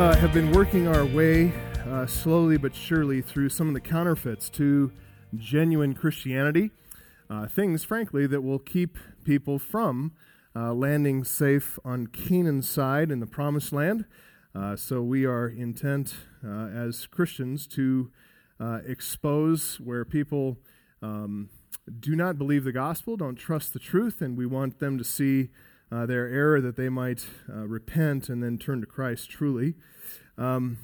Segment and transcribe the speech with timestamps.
[0.00, 1.52] Uh, have been working our way
[1.90, 4.90] uh, slowly but surely through some of the counterfeits to
[5.36, 6.70] genuine Christianity.
[7.28, 10.12] Uh, things, frankly, that will keep people from
[10.56, 14.06] uh, landing safe on Canaan's side in the promised land.
[14.54, 18.10] Uh, so we are intent uh, as Christians to
[18.86, 20.56] expose where people
[21.02, 21.50] um,
[22.00, 25.50] do not believe the gospel, don't trust the truth, and we want them to see
[25.92, 29.74] uh, their error that they might uh, repent and then turn to Christ truly.
[30.38, 30.78] Um,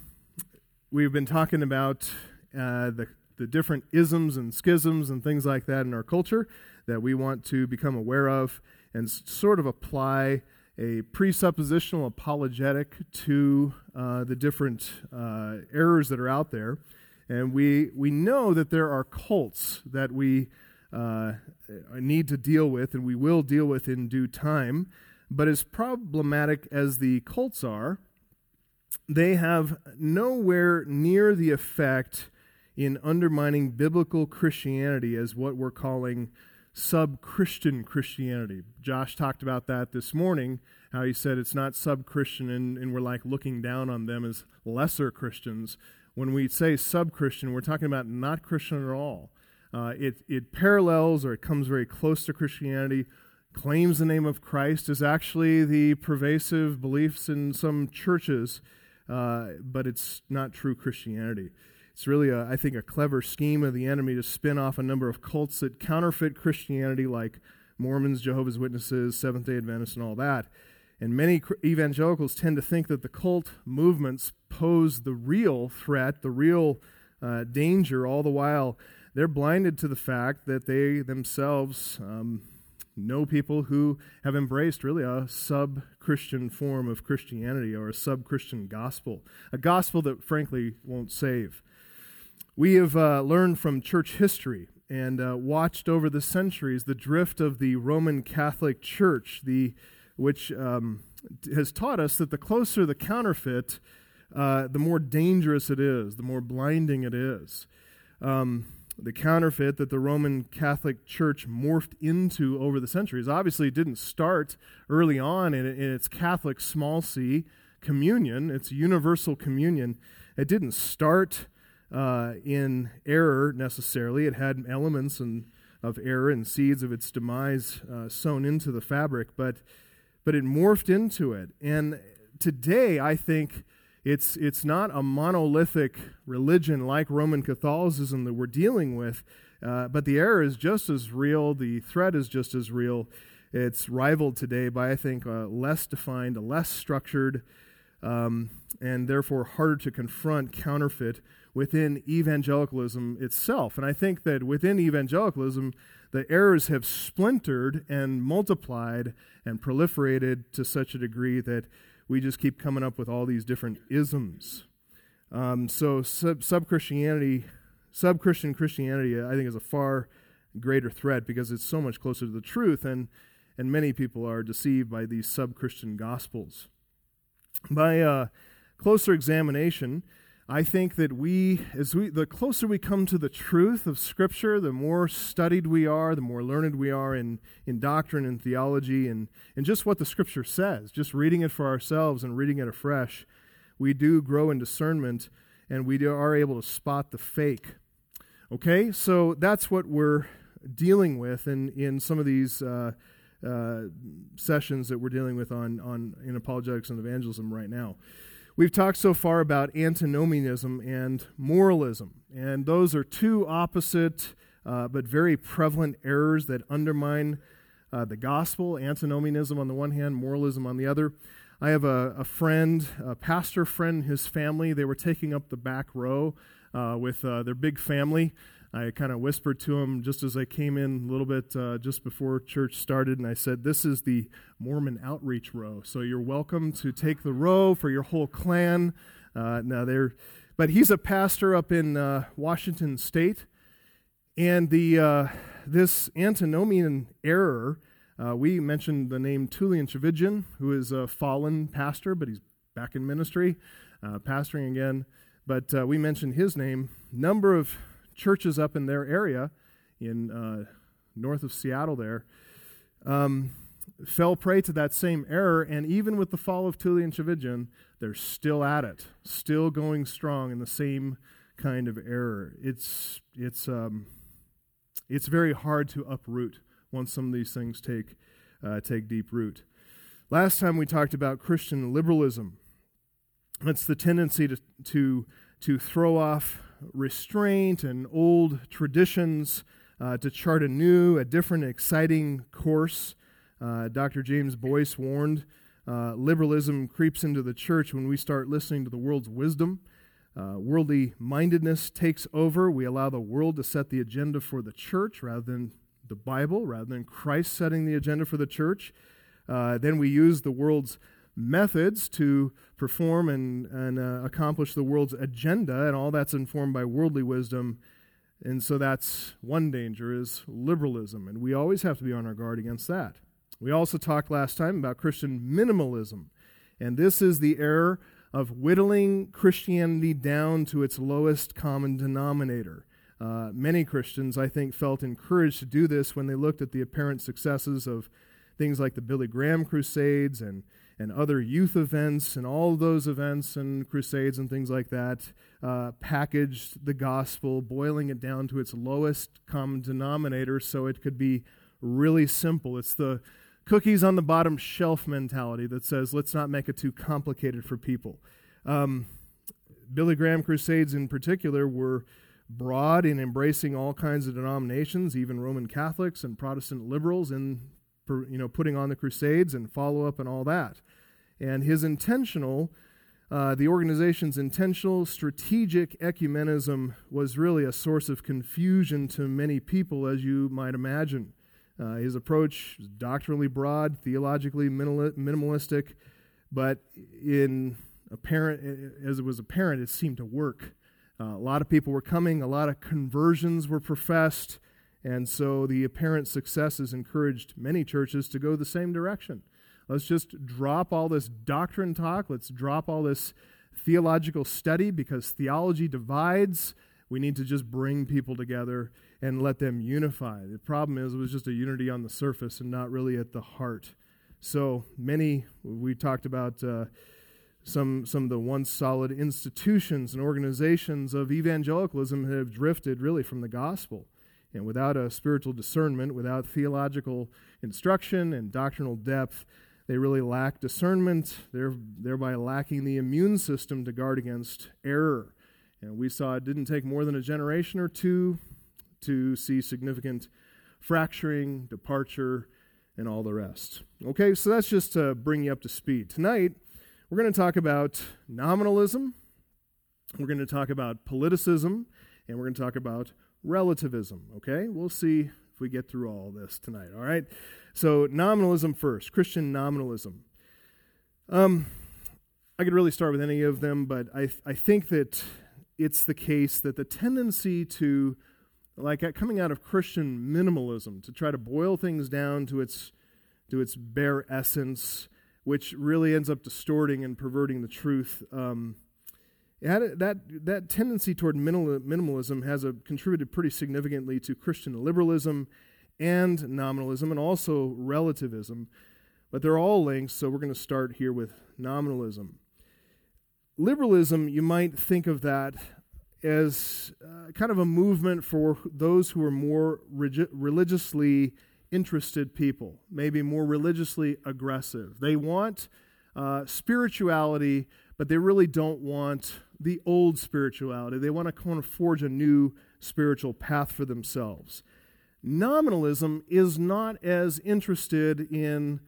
[0.91, 2.11] we've been talking about
[2.53, 3.07] uh, the,
[3.37, 6.47] the different isms and schisms and things like that in our culture
[6.87, 8.61] that we want to become aware of
[8.93, 10.41] and s- sort of apply
[10.77, 16.77] a presuppositional apologetic to uh, the different uh, errors that are out there.
[17.29, 20.49] And we, we know that there are cults that we
[20.93, 21.33] uh,
[21.99, 24.87] need to deal with, and we will deal with in due time.
[25.29, 27.99] But as problematic as the cults are,
[29.09, 32.29] they have nowhere near the effect
[32.75, 36.29] in undermining biblical Christianity as what we're calling
[36.73, 38.61] sub Christian Christianity.
[38.81, 40.59] Josh talked about that this morning,
[40.91, 44.23] how he said it's not sub Christian and, and, we're like looking down on them
[44.23, 45.77] as lesser Christians.
[46.13, 49.31] When we say sub Christian, we're talking about not Christian at all.
[49.73, 53.05] Uh, it, it parallels or it comes very close to Christianity,
[53.53, 58.61] claims the name of Christ, is actually the pervasive beliefs in some churches,
[59.09, 61.49] uh, but it's not true Christianity.
[61.93, 64.83] It's really, a, I think, a clever scheme of the enemy to spin off a
[64.83, 67.39] number of cults that counterfeit Christianity, like
[67.79, 70.45] Mormons, Jehovah's Witnesses, Seventh day Adventists, and all that.
[70.99, 76.31] And many evangelicals tend to think that the cult movements pose the real threat, the
[76.31, 76.79] real
[77.21, 78.77] uh, danger, all the while
[79.17, 82.43] they're blinded to the fact that they themselves um,
[82.95, 88.23] know people who have embraced really a sub Christian form of Christianity or a sub
[88.23, 91.63] Christian gospel, a gospel that frankly won't save.
[92.55, 97.41] We have uh, learned from church history and uh, watched over the centuries the drift
[97.41, 99.73] of the Roman Catholic Church, the,
[100.15, 101.01] which um,
[101.55, 103.79] has taught us that the closer the counterfeit,
[104.35, 107.65] uh, the more dangerous it is, the more blinding it is.
[108.21, 108.67] Um,
[108.99, 113.27] the counterfeit that the Roman Catholic Church morphed into over the centuries.
[113.27, 114.57] Obviously, didn't start
[114.89, 117.45] early on in, in its Catholic small c
[117.81, 119.97] communion, its universal communion.
[120.35, 121.47] It didn't start
[121.93, 124.25] uh, in error necessarily.
[124.25, 125.45] It had elements and,
[125.83, 129.57] of error and seeds of its demise uh, sown into the fabric, but,
[130.25, 131.51] but it morphed into it.
[131.61, 131.99] And
[132.39, 133.63] today, I think
[134.07, 139.21] it's, it's not a monolithic religion like Roman Catholicism that we're dealing with,
[139.61, 143.09] uh, but the error is just as real, the threat is just as real.
[143.51, 147.43] It's rivaled today by, I think, a less defined, a less structured,
[148.01, 151.19] um, and therefore harder to confront counterfeit
[151.53, 153.77] within evangelicalism itself.
[153.77, 155.73] And I think that within evangelicalism,
[156.11, 159.13] the errors have splintered and multiplied
[159.43, 161.65] and proliferated to such a degree that
[162.07, 164.65] we just keep coming up with all these different isms.
[165.31, 167.45] Um, so sub Christianity,
[167.91, 170.07] sub Christian Christianity, I think is a far
[170.59, 173.07] greater threat because it's so much closer to the truth, and
[173.57, 176.67] and many people are deceived by these sub Christian gospels.
[177.71, 178.27] By uh,
[178.77, 180.03] closer examination,
[180.49, 184.61] I think that we, as we, the closer we come to the truth of Scripture,
[184.61, 189.09] the more studied we are, the more learned we are in, in doctrine and theology
[189.09, 189.27] and,
[189.57, 193.27] and just what the Scripture says, just reading it for ourselves and reading it afresh,
[193.77, 195.29] we do grow in discernment
[195.69, 197.75] and we are able to spot the fake.
[198.49, 200.27] Okay, so that's what we're
[200.73, 202.93] dealing with in, in some of these uh,
[203.45, 203.81] uh,
[204.37, 207.97] sessions that we're dealing with on, on in apologetics and evangelism right now.
[208.57, 214.33] We've talked so far about antinomianism and moralism, and those are two opposite
[214.65, 217.37] uh, but very prevalent errors that undermine
[217.93, 218.79] uh, the gospel.
[218.79, 221.13] Antinomianism on the one hand, moralism on the other.
[221.61, 224.73] I have a, a friend, a pastor friend, his family.
[224.73, 226.33] They were taking up the back row
[226.73, 228.33] uh, with uh, their big family.
[228.77, 231.79] I kind of whispered to him just as I came in a little bit uh,
[231.79, 234.29] just before church started, and I said, This is the
[234.59, 235.81] Mormon outreach row.
[235.83, 238.93] So you're welcome to take the row for your whole clan.
[239.35, 240.15] Uh, now they're,
[240.57, 243.47] but he's a pastor up in uh, Washington State,
[244.37, 245.27] and the uh,
[245.65, 247.79] this antinomian error.
[248.23, 252.41] Uh, we mentioned the name Tullian Tchividjian, who is a fallen pastor, but he's
[252.75, 253.55] back in ministry,
[254.03, 255.05] uh, pastoring again.
[255.47, 256.89] But we mentioned his name.
[257.11, 257.77] Number of
[258.17, 259.51] churches up in their area,
[260.01, 260.69] in uh,
[261.15, 262.25] north of Seattle, there,
[263.05, 263.51] um,
[264.05, 267.67] fell prey to that same error, and even with the fall of Tullian Tchividjian,
[267.99, 271.17] they're still at it, still going strong in the same
[271.55, 272.53] kind of error.
[272.61, 274.07] It's it's um,
[275.09, 276.59] it's very hard to uproot
[276.91, 278.15] once some of these things take
[278.63, 279.63] uh, take deep root.
[280.29, 282.57] Last time we talked about Christian liberalism.
[283.61, 285.25] It's the tendency to to
[285.61, 286.61] to throw off
[286.93, 289.63] restraint and old traditions
[289.99, 293.15] uh, to chart a new, a different, exciting course.
[293.59, 294.21] Uh, Dr.
[294.21, 295.45] James Boice warned
[295.87, 299.79] uh, liberalism creeps into the church when we start listening to the world's wisdom.
[300.35, 302.69] Uh, worldly mindedness takes over.
[302.69, 305.71] We allow the world to set the agenda for the church rather than
[306.07, 308.93] the Bible, rather than Christ setting the agenda for the church.
[309.49, 310.99] Uh, then we use the world's
[311.37, 316.83] methods to perform and, and uh, accomplish the world's agenda, and all that's informed by
[316.83, 317.77] worldly wisdom.
[318.43, 322.33] And so that's one danger is liberalism, and we always have to be on our
[322.33, 323.15] guard against that.
[323.59, 326.25] We also talked last time about Christian minimalism,
[326.79, 327.99] and this is the error
[328.33, 332.85] of whittling Christianity down to its lowest common denominator.
[333.19, 336.81] Uh, many Christians, I think, felt encouraged to do this when they looked at the
[336.81, 338.09] apparent successes of
[338.57, 340.63] things like the Billy Graham Crusades and,
[340.99, 345.91] and other youth events and all those events and crusades and things like that, uh,
[345.99, 351.43] packaged the gospel, boiling it down to its lowest common denominator so it could be
[351.81, 352.77] really simple.
[352.77, 353.21] It's the
[353.65, 357.77] cookies on the bottom shelf mentality that says, let's not make it too complicated for
[357.77, 358.19] people.
[358.65, 359.05] Um,
[359.93, 362.05] Billy Graham Crusades, in particular, were
[362.49, 367.59] broad in embracing all kinds of denominations, even Roman Catholics and Protestant liberals, in
[368.09, 370.81] you know putting on the Crusades and follow up and all that.
[371.39, 372.71] And his intentional,
[373.29, 380.07] uh, the organization's intentional strategic ecumenism was really a source of confusion to many people,
[380.07, 381.33] as you might imagine.
[381.79, 385.93] Uh, his approach is doctrinally broad, theologically minimalistic,
[386.51, 386.79] but
[387.23, 387.77] in
[388.11, 390.73] apparent as it was apparent, it seemed to work.
[391.19, 394.59] Uh, a lot of people were coming, a lot of conversions were professed,
[395.07, 399.41] and so the apparent successes encouraged many churches to go the same direction.
[399.87, 402.25] Let's just drop all this doctrine talk.
[402.27, 403.33] Let's drop all this
[403.73, 406.75] theological study because theology divides.
[407.09, 410.41] We need to just bring people together and let them unify.
[410.45, 413.31] The problem is it was just a unity on the surface and not really at
[413.31, 413.95] the heart.
[414.41, 416.87] So many, we talked about uh,
[417.63, 423.39] some, some of the once solid institutions and organizations of evangelicalism have drifted really from
[423.39, 424.05] the gospel.
[424.57, 427.29] And without a spiritual discernment, without theological
[427.61, 429.45] instruction and doctrinal depth,
[429.87, 435.35] they really lack discernment, thereby lacking the immune system to guard against error.
[435.79, 438.39] And we saw it didn't take more than a generation or two
[439.01, 440.27] to see significant
[440.79, 442.47] fracturing, departure,
[442.97, 443.83] and all the rest.
[444.03, 446.09] Okay, so that's just to bring you up to speed.
[446.09, 446.53] Tonight,
[447.11, 449.13] we're going to talk about nominalism,
[450.17, 451.85] we're going to talk about politicism,
[452.27, 453.11] and we're going to talk about
[453.47, 454.23] relativism.
[454.37, 456.89] Okay, we'll see if we get through all this tonight.
[456.95, 457.23] All right,
[457.73, 460.23] so nominalism first, Christian nominalism.
[461.29, 461.67] Um,
[462.59, 465.23] I could really start with any of them, but I, I think that
[465.77, 468.17] it's the case that the tendency to
[468.75, 472.91] like coming out of Christian minimalism to try to boil things down to its
[473.49, 475.07] to its bare essence,
[475.43, 478.23] which really ends up distorting and perverting the truth.
[478.31, 478.75] Um,
[479.81, 485.47] a, that that tendency toward minimal, minimalism has a, contributed pretty significantly to Christian liberalism
[485.99, 488.67] and nominalism, and also relativism.
[489.31, 492.39] But they're all linked, so we're going to start here with nominalism.
[493.57, 495.55] Liberalism, you might think of that
[496.23, 501.33] as uh, kind of a movement for those who are more religiously
[501.71, 504.99] interested people, maybe more religiously aggressive.
[504.99, 505.67] They want
[506.15, 510.97] uh, spirituality, but they really don't want the old spirituality.
[510.97, 514.63] They want to kind of forge a new spiritual path for themselves.
[515.23, 518.79] Nominalism is not as interested in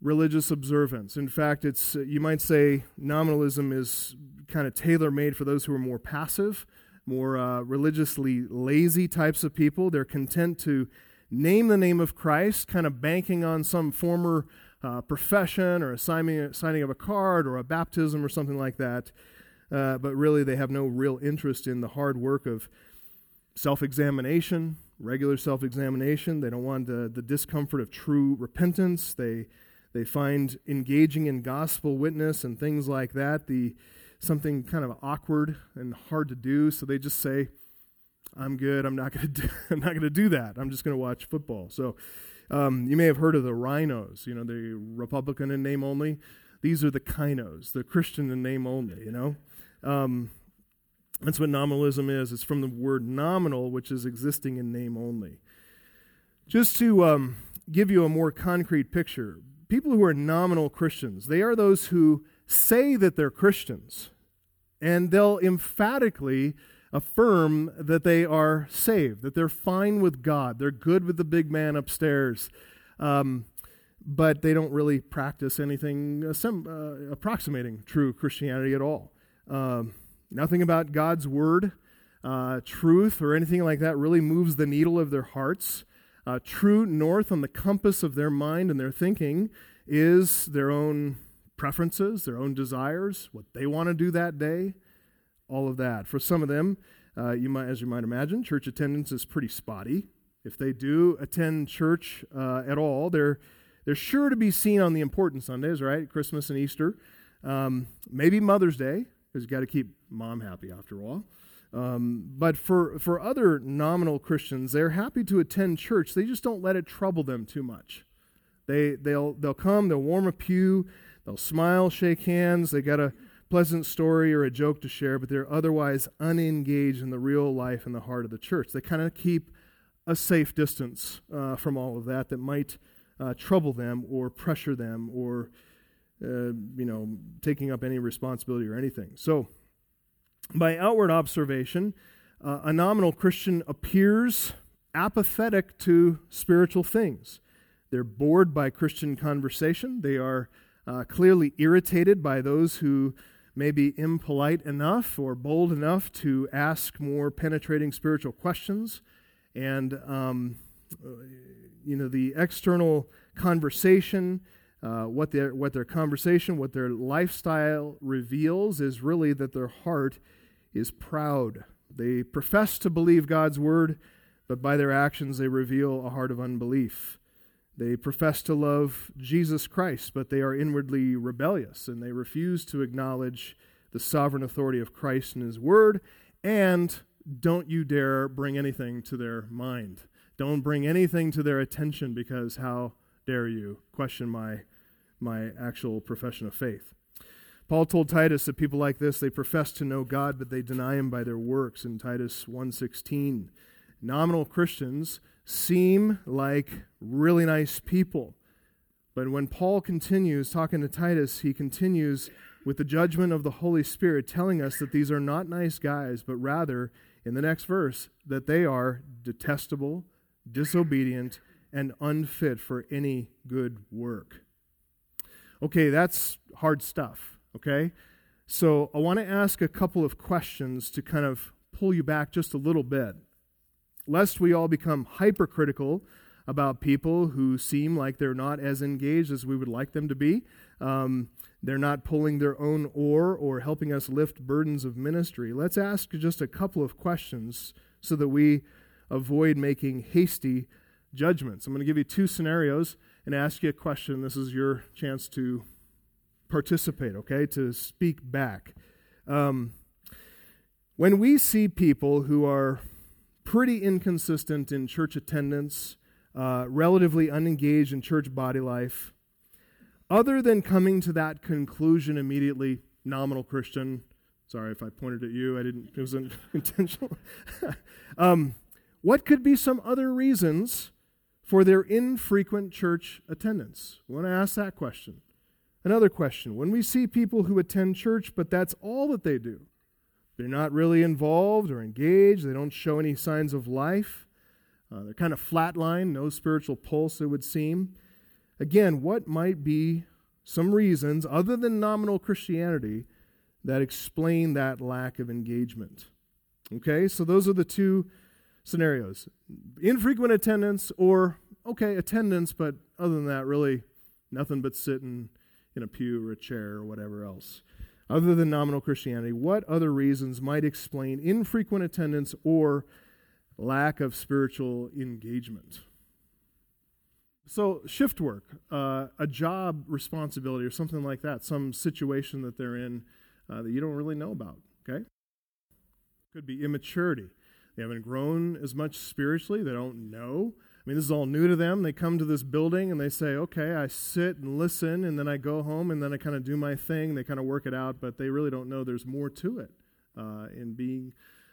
[0.00, 1.16] religious observance.
[1.16, 4.16] In fact, it's you might say nominalism is
[4.48, 6.66] kind of tailor made for those who are more passive,
[7.06, 9.90] more uh, religiously lazy types of people.
[9.90, 10.88] They're content to
[11.30, 14.46] name the name of Christ, kind of banking on some former
[14.82, 18.76] uh, profession or a signing, signing of a card or a baptism or something like
[18.76, 19.12] that.
[19.72, 22.68] Uh, but really, they have no real interest in the hard work of
[23.54, 26.40] self examination, regular self examination.
[26.40, 29.14] They don't want the, the discomfort of true repentance.
[29.14, 29.46] They,
[29.94, 33.74] they find engaging in gospel witness and things like that the
[34.18, 37.48] something kind of awkward and hard to do, so they just say,
[38.36, 38.84] "I'm good.
[38.84, 39.50] I'm not going to.
[39.70, 40.56] I'm not going to do that.
[40.58, 41.96] I'm just going to watch football." So,
[42.50, 46.18] Um, you may have heard of the RINOs you know, the Republican in name only.
[46.60, 49.36] These are the KINOs, the Christian in name only, you know.
[49.82, 50.30] Um,
[51.20, 52.32] that's what nominalism is.
[52.32, 55.38] It's from the word nominal, which is existing in name only.
[56.48, 57.36] Just to um,
[57.70, 62.24] give you a more concrete picture, people who are nominal Christians, they are those who
[62.46, 64.10] say that they're Christians,
[64.80, 66.54] and they'll emphatically
[66.92, 71.50] affirm that they are saved, that they're fine with God, they're good with the big
[71.50, 72.50] man upstairs,
[72.98, 73.46] um,
[74.04, 79.11] but they don't really practice anything uh, approximating true Christianity at all.
[79.48, 79.94] Um,
[80.30, 81.72] nothing about God's word,
[82.24, 85.84] uh, truth, or anything like that really moves the needle of their hearts.
[86.26, 89.50] Uh, true north on the compass of their mind and their thinking
[89.86, 91.16] is their own
[91.56, 94.74] preferences, their own desires, what they want to do that day
[95.52, 96.06] all of that.
[96.06, 96.78] For some of them,
[97.16, 100.06] uh, you might, as you might imagine, church attendance is pretty spotty.
[100.44, 103.38] If they do attend church uh, at all, they're
[103.84, 106.08] they're sure to be seen on the important Sundays, right?
[106.08, 106.96] Christmas and Easter,
[107.42, 111.24] um, maybe Mother's Day, because you got to keep mom happy after all.
[111.72, 116.14] Um, but for for other nominal Christians, they're happy to attend church.
[116.14, 118.04] They just don't let it trouble them too much.
[118.66, 120.86] They they'll they'll come, they'll warm a pew,
[121.24, 122.72] they'll smile, shake hands.
[122.72, 123.14] They got a
[123.48, 127.86] pleasant story or a joke to share, but they're otherwise unengaged in the real life
[127.86, 128.72] and the heart of the church.
[128.72, 129.50] They kind of keep
[130.06, 132.76] a safe distance uh, from all of that that might
[133.20, 135.50] uh, trouble them or pressure them or
[136.22, 137.08] uh, you know
[137.40, 139.10] taking up any responsibility or anything.
[139.14, 139.48] So,
[140.54, 141.94] by outward observation,
[142.44, 144.52] uh, a nominal Christian appears
[144.94, 147.40] apathetic to spiritual things.
[147.90, 150.00] They're bored by Christian conversation.
[150.00, 150.48] They are
[150.86, 153.14] uh, clearly irritated by those who
[153.54, 159.02] may be impolite enough or bold enough to ask more penetrating spiritual questions.
[159.54, 160.56] And, um,
[161.84, 164.40] you know, the external conversation,
[164.82, 170.18] uh, what, their, what their conversation, what their lifestyle reveals is really that their heart
[170.74, 171.64] is proud.
[171.88, 173.98] They profess to believe God's word,
[174.48, 177.18] but by their actions they reveal a heart of unbelief.
[177.76, 182.82] They profess to love Jesus Christ, but they are inwardly rebellious and they refuse to
[182.82, 183.56] acknowledge
[183.92, 186.00] the sovereign authority of Christ and His Word.
[186.42, 186.94] And
[187.40, 190.02] don't you dare bring anything to their mind.
[190.36, 192.94] Don't bring anything to their attention because how
[193.26, 194.62] dare you question my,
[195.22, 196.92] my actual profession of faith.
[197.68, 200.96] Paul told Titus that people like this, they profess to know God, but they deny
[200.96, 203.50] him by their works in Titus 1:16.
[204.02, 208.36] Nominal Christians seem like really nice people.
[209.14, 212.30] But when Paul continues talking to Titus, he continues
[212.64, 216.22] with the judgment of the Holy Spirit, telling us that these are not nice guys,
[216.22, 216.90] but rather,
[217.24, 220.04] in the next verse, that they are detestable,
[220.50, 221.40] disobedient,
[221.72, 224.41] and unfit for any good work.
[225.62, 227.92] Okay, that's hard stuff, okay?
[228.46, 232.32] So I want to ask a couple of questions to kind of pull you back
[232.32, 233.16] just a little bit
[234.06, 236.02] lest we all become hypercritical
[236.46, 240.14] about people who seem like they're not as engaged as we would like them to
[240.14, 240.42] be.
[240.80, 241.28] Um,
[241.62, 245.52] they're not pulling their own oar or helping us lift burdens of ministry.
[245.52, 248.62] Let's ask just a couple of questions so that we
[249.08, 250.66] avoid making hasty
[251.14, 251.66] judgments.
[251.66, 254.22] I'm going to give you two scenarios and ask you a question.
[254.22, 255.62] This is your chance to
[256.48, 258.74] participate, okay, to speak back.
[259.26, 259.72] Um,
[260.96, 262.80] when we see people who are
[263.44, 265.96] pretty inconsistent in church attendance,
[266.34, 269.12] uh, relatively unengaged in church body life.
[270.10, 274.02] Other than coming to that conclusion immediately, nominal Christian.
[274.46, 277.16] Sorry if I pointed at you, I didn't, it wasn't intentional.
[278.18, 278.54] um,
[279.00, 280.92] what could be some other reasons
[281.42, 284.00] for their infrequent church attendance?
[284.08, 285.20] I want to ask that question.
[285.84, 289.62] Another question when we see people who attend church, but that's all that they do,
[290.36, 292.46] they're not really involved or engaged.
[292.46, 294.26] They don't show any signs of life.
[294.90, 297.94] Uh, they're kind of flatline, no spiritual pulse, it would seem.
[298.60, 300.04] Again, what might be
[300.44, 303.06] some reasons, other than nominal Christianity,
[303.64, 306.06] that explain that lack of engagement?
[306.72, 308.06] Okay, so those are the two
[308.64, 309.28] scenarios
[309.80, 313.82] infrequent attendance, or, okay, attendance, but other than that, really
[314.30, 315.28] nothing but sitting
[315.74, 317.62] in a pew or a chair or whatever else
[318.12, 322.84] other than nominal Christianity, what other reasons might explain infrequent attendance or
[323.56, 325.80] lack of spiritual engagement?
[327.46, 332.76] So, shift work, uh, a job responsibility, or something like that, some situation that they're
[332.76, 333.02] in
[333.50, 335.04] uh, that you don't really know about, okay?
[336.32, 337.28] Could be immaturity.
[337.76, 341.46] They haven't grown as much spiritually, they don't know I mean, this is all new
[341.46, 341.84] to them.
[341.84, 345.28] They come to this building and they say, okay, I sit and listen, and then
[345.28, 347.14] I go home and then I kind of do my thing.
[347.14, 349.70] They kind of work it out, but they really don't know there's more to it
[350.18, 351.12] uh, in being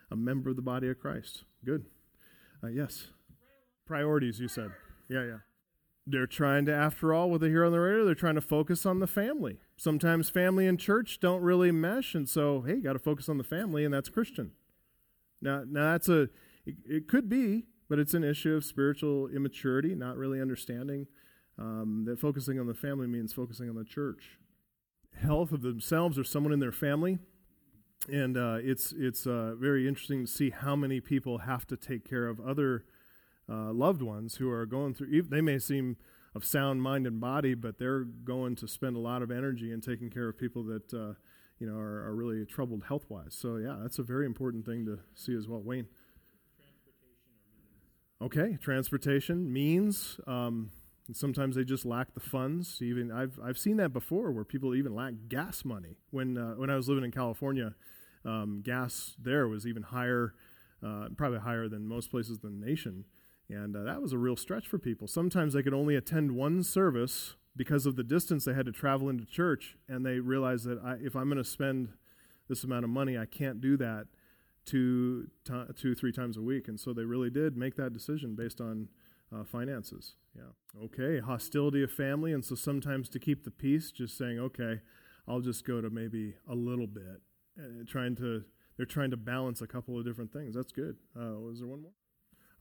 [0.09, 1.43] a member of the body of Christ.
[1.63, 1.85] Good.
[2.63, 3.09] Uh, yes.
[3.85, 4.71] Priorities, you said.
[5.07, 5.37] Yeah, yeah.
[6.07, 8.83] They're trying to, after all, what they hear on the radio, they're trying to focus
[8.83, 9.59] on the family.
[9.77, 13.43] Sometimes family and church don't really mesh, and so, hey, got to focus on the
[13.43, 14.53] family, and that's Christian.
[15.41, 16.23] Now, now that's a,
[16.65, 21.07] it, it could be but it's an issue of spiritual immaturity, not really understanding
[21.57, 24.37] um, that focusing on the family means focusing on the church.
[25.19, 27.17] Health of themselves or someone in their family.
[28.07, 32.07] And uh, it's, it's uh, very interesting to see how many people have to take
[32.07, 32.85] care of other
[33.49, 35.97] uh, loved ones who are going through, they may seem
[36.35, 39.81] of sound mind and body, but they're going to spend a lot of energy in
[39.81, 41.13] taking care of people that uh,
[41.59, 43.35] you know are, are really troubled health wise.
[43.37, 45.61] So yeah, that's a very important thing to see as well.
[45.61, 45.87] Wayne.
[48.21, 50.19] Okay, transportation means.
[50.27, 50.71] Um,
[51.13, 52.81] sometimes they just lack the funds.
[52.81, 55.97] Even I've I've seen that before, where people even lack gas money.
[56.11, 57.75] When uh, when I was living in California,
[58.25, 60.33] um, gas there was even higher,
[60.85, 63.05] uh, probably higher than most places in the nation,
[63.49, 65.07] and uh, that was a real stretch for people.
[65.07, 69.09] Sometimes they could only attend one service because of the distance they had to travel
[69.09, 71.89] into church, and they realized that I, if I'm going to spend
[72.47, 74.07] this amount of money, I can't do that
[74.65, 75.29] two,
[75.75, 76.67] two, three times a week.
[76.67, 78.89] And so they really did make that decision based on
[79.35, 80.15] uh, finances.
[80.35, 80.83] Yeah.
[80.83, 81.19] Okay.
[81.19, 82.33] Hostility of family.
[82.33, 84.81] And so sometimes to keep the peace, just saying, okay,
[85.27, 87.21] I'll just go to maybe a little bit.
[87.87, 88.43] Trying to,
[88.77, 90.55] they're trying to balance a couple of different things.
[90.55, 90.95] That's good.
[91.19, 91.91] Uh, was there one more?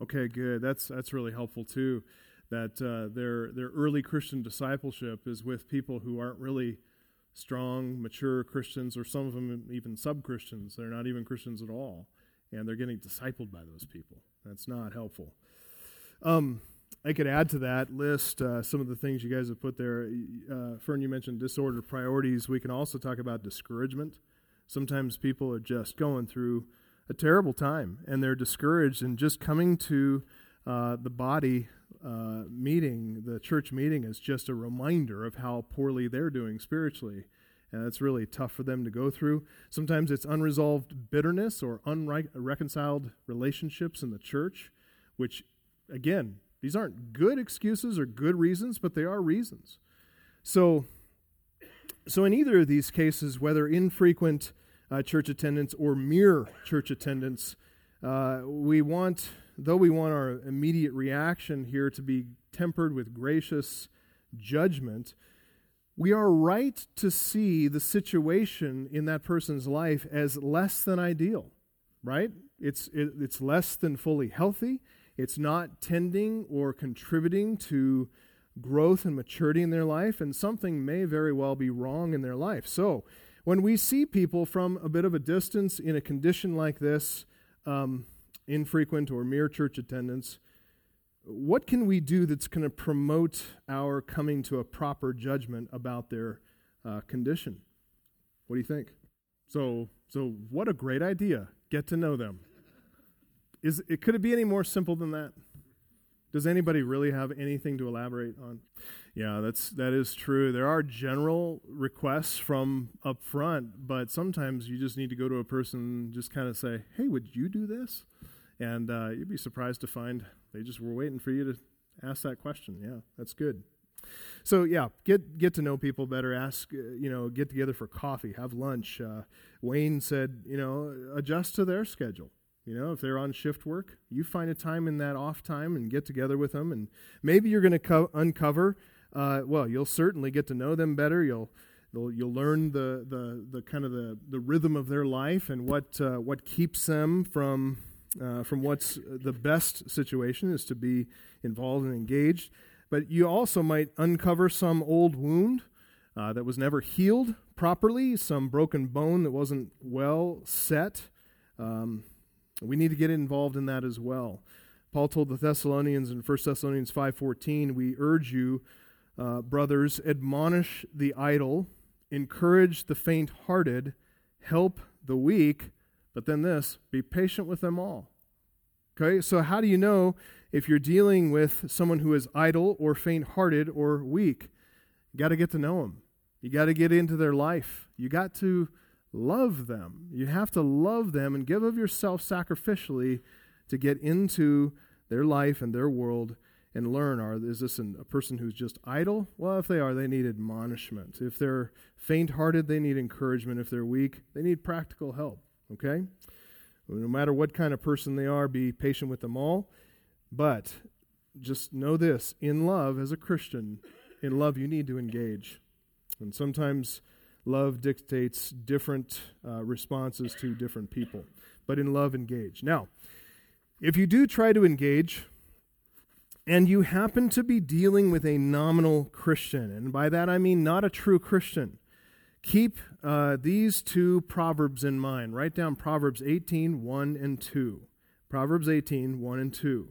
[0.00, 0.62] Okay, good.
[0.62, 2.02] That's that's really helpful too.
[2.50, 6.78] That uh, their their early Christian discipleship is with people who aren't really
[7.34, 10.74] strong, mature Christians, or some of them even sub Christians.
[10.76, 12.06] They're not even Christians at all.
[12.50, 14.22] And they're getting discipled by those people.
[14.44, 15.34] That's not helpful.
[16.22, 16.62] Um,
[17.04, 19.76] I could add to that list uh, some of the things you guys have put
[19.76, 20.08] there.
[20.50, 22.48] Uh, Fern, you mentioned disordered priorities.
[22.48, 24.16] We can also talk about discouragement.
[24.66, 26.64] Sometimes people are just going through
[27.08, 30.22] a terrible time and they're discouraged, and just coming to
[30.68, 31.66] uh, the body
[32.04, 37.24] uh, meeting, the church meeting, is just a reminder of how poorly they're doing spiritually.
[37.72, 39.46] And it's really tough for them to go through.
[39.70, 44.70] Sometimes it's unresolved bitterness or unreconciled relationships in the church,
[45.16, 45.42] which,
[45.90, 49.78] again, these aren't good excuses or good reasons, but they are reasons.
[50.42, 50.84] So,
[52.06, 54.52] so in either of these cases, whether infrequent
[54.90, 57.56] uh, church attendance or mere church attendance,
[58.02, 63.88] uh, we want though we want our immediate reaction here to be tempered with gracious
[64.36, 65.14] judgment,
[65.96, 71.50] we are right to see the situation in that person's life as less than ideal,
[72.04, 72.30] right?
[72.60, 74.80] It's, it, it's less than fully healthy.
[75.16, 78.08] It's not tending or contributing to
[78.60, 82.36] growth and maturity in their life, and something may very well be wrong in their
[82.36, 82.66] life.
[82.66, 83.04] So,
[83.44, 87.24] when we see people from a bit of a distance in a condition like this,
[87.66, 88.04] um,
[88.48, 90.38] infrequent or mere church attendance,
[91.22, 96.10] what can we do that's going to promote our coming to a proper judgment about
[96.10, 96.40] their
[96.84, 97.60] uh, condition?
[98.46, 98.94] What do you think?
[99.46, 101.48] So, so what a great idea!
[101.70, 102.40] Get to know them.
[103.62, 105.32] Is it could it be any more simple than that?
[106.32, 108.60] Does anybody really have anything to elaborate on?
[109.14, 110.52] Yeah, that's that is true.
[110.52, 115.36] There are general requests from up front, but sometimes you just need to go to
[115.36, 118.04] a person, and just kind of say, "Hey, would you do this?"
[118.60, 121.58] And uh, you'd be surprised to find they just were waiting for you to
[122.02, 122.78] ask that question.
[122.82, 123.62] Yeah, that's good.
[124.44, 126.32] So yeah, get get to know people better.
[126.32, 129.00] Ask, uh, you know, get together for coffee, have lunch.
[129.00, 129.22] Uh,
[129.60, 132.30] Wayne said, you know, adjust to their schedule.
[132.64, 135.74] You know, if they're on shift work, you find a time in that off time
[135.74, 136.88] and get together with them, and
[137.22, 138.76] maybe you're going to co- uncover.
[139.12, 141.24] Uh, well, you'll certainly get to know them better.
[141.24, 141.50] You'll
[141.94, 145.98] you'll learn the, the, the kind of the, the rhythm of their life and what
[146.00, 147.78] uh, what keeps them from
[148.20, 151.06] uh, from what's the best situation is to be
[151.42, 152.50] involved and engaged.
[152.90, 155.62] But you also might uncover some old wound
[156.16, 161.02] uh, that was never healed properly, some broken bone that wasn't well set.
[161.58, 162.04] Um,
[162.62, 164.42] we need to get involved in that as well.
[164.92, 168.62] Paul told the Thessalonians in 1 Thessalonians 5:14, "We urge you,
[169.18, 171.68] uh, brothers, admonish the idle,
[172.10, 173.94] encourage the faint-hearted,
[174.40, 175.72] help the weak."
[176.18, 178.10] But then this be patient with them all.
[179.00, 180.16] Okay, so how do you know
[180.50, 184.48] if you're dealing with someone who is idle or faint hearted or weak?
[185.12, 186.02] You got to get to know them.
[186.40, 187.88] You got to get into their life.
[187.96, 188.66] You got to
[189.12, 190.08] love them.
[190.10, 193.20] You have to love them and give of yourself sacrificially
[193.68, 194.72] to get into
[195.10, 196.34] their life and their world
[196.74, 199.28] and learn are is this an, a person who's just idle?
[199.36, 201.18] Well, if they are, they need admonishment.
[201.20, 203.60] If they're faint hearted, they need encouragement.
[203.60, 205.44] If they're weak, they need practical help.
[205.72, 206.04] Okay?
[206.88, 209.68] No matter what kind of person they are, be patient with them all.
[210.32, 210.74] But
[211.40, 213.80] just know this in love, as a Christian,
[214.22, 215.60] in love, you need to engage.
[216.20, 217.00] And sometimes
[217.44, 221.24] love dictates different uh, responses to different people.
[221.66, 222.62] But in love, engage.
[222.62, 222.88] Now,
[223.80, 225.26] if you do try to engage,
[226.46, 230.64] and you happen to be dealing with a nominal Christian, and by that I mean
[230.64, 231.78] not a true Christian,
[232.42, 235.34] keep uh, these two proverbs in mind.
[235.34, 237.82] Write down Proverbs 18, 1 and 2.
[238.28, 239.88] Proverbs 18, 1 and 2.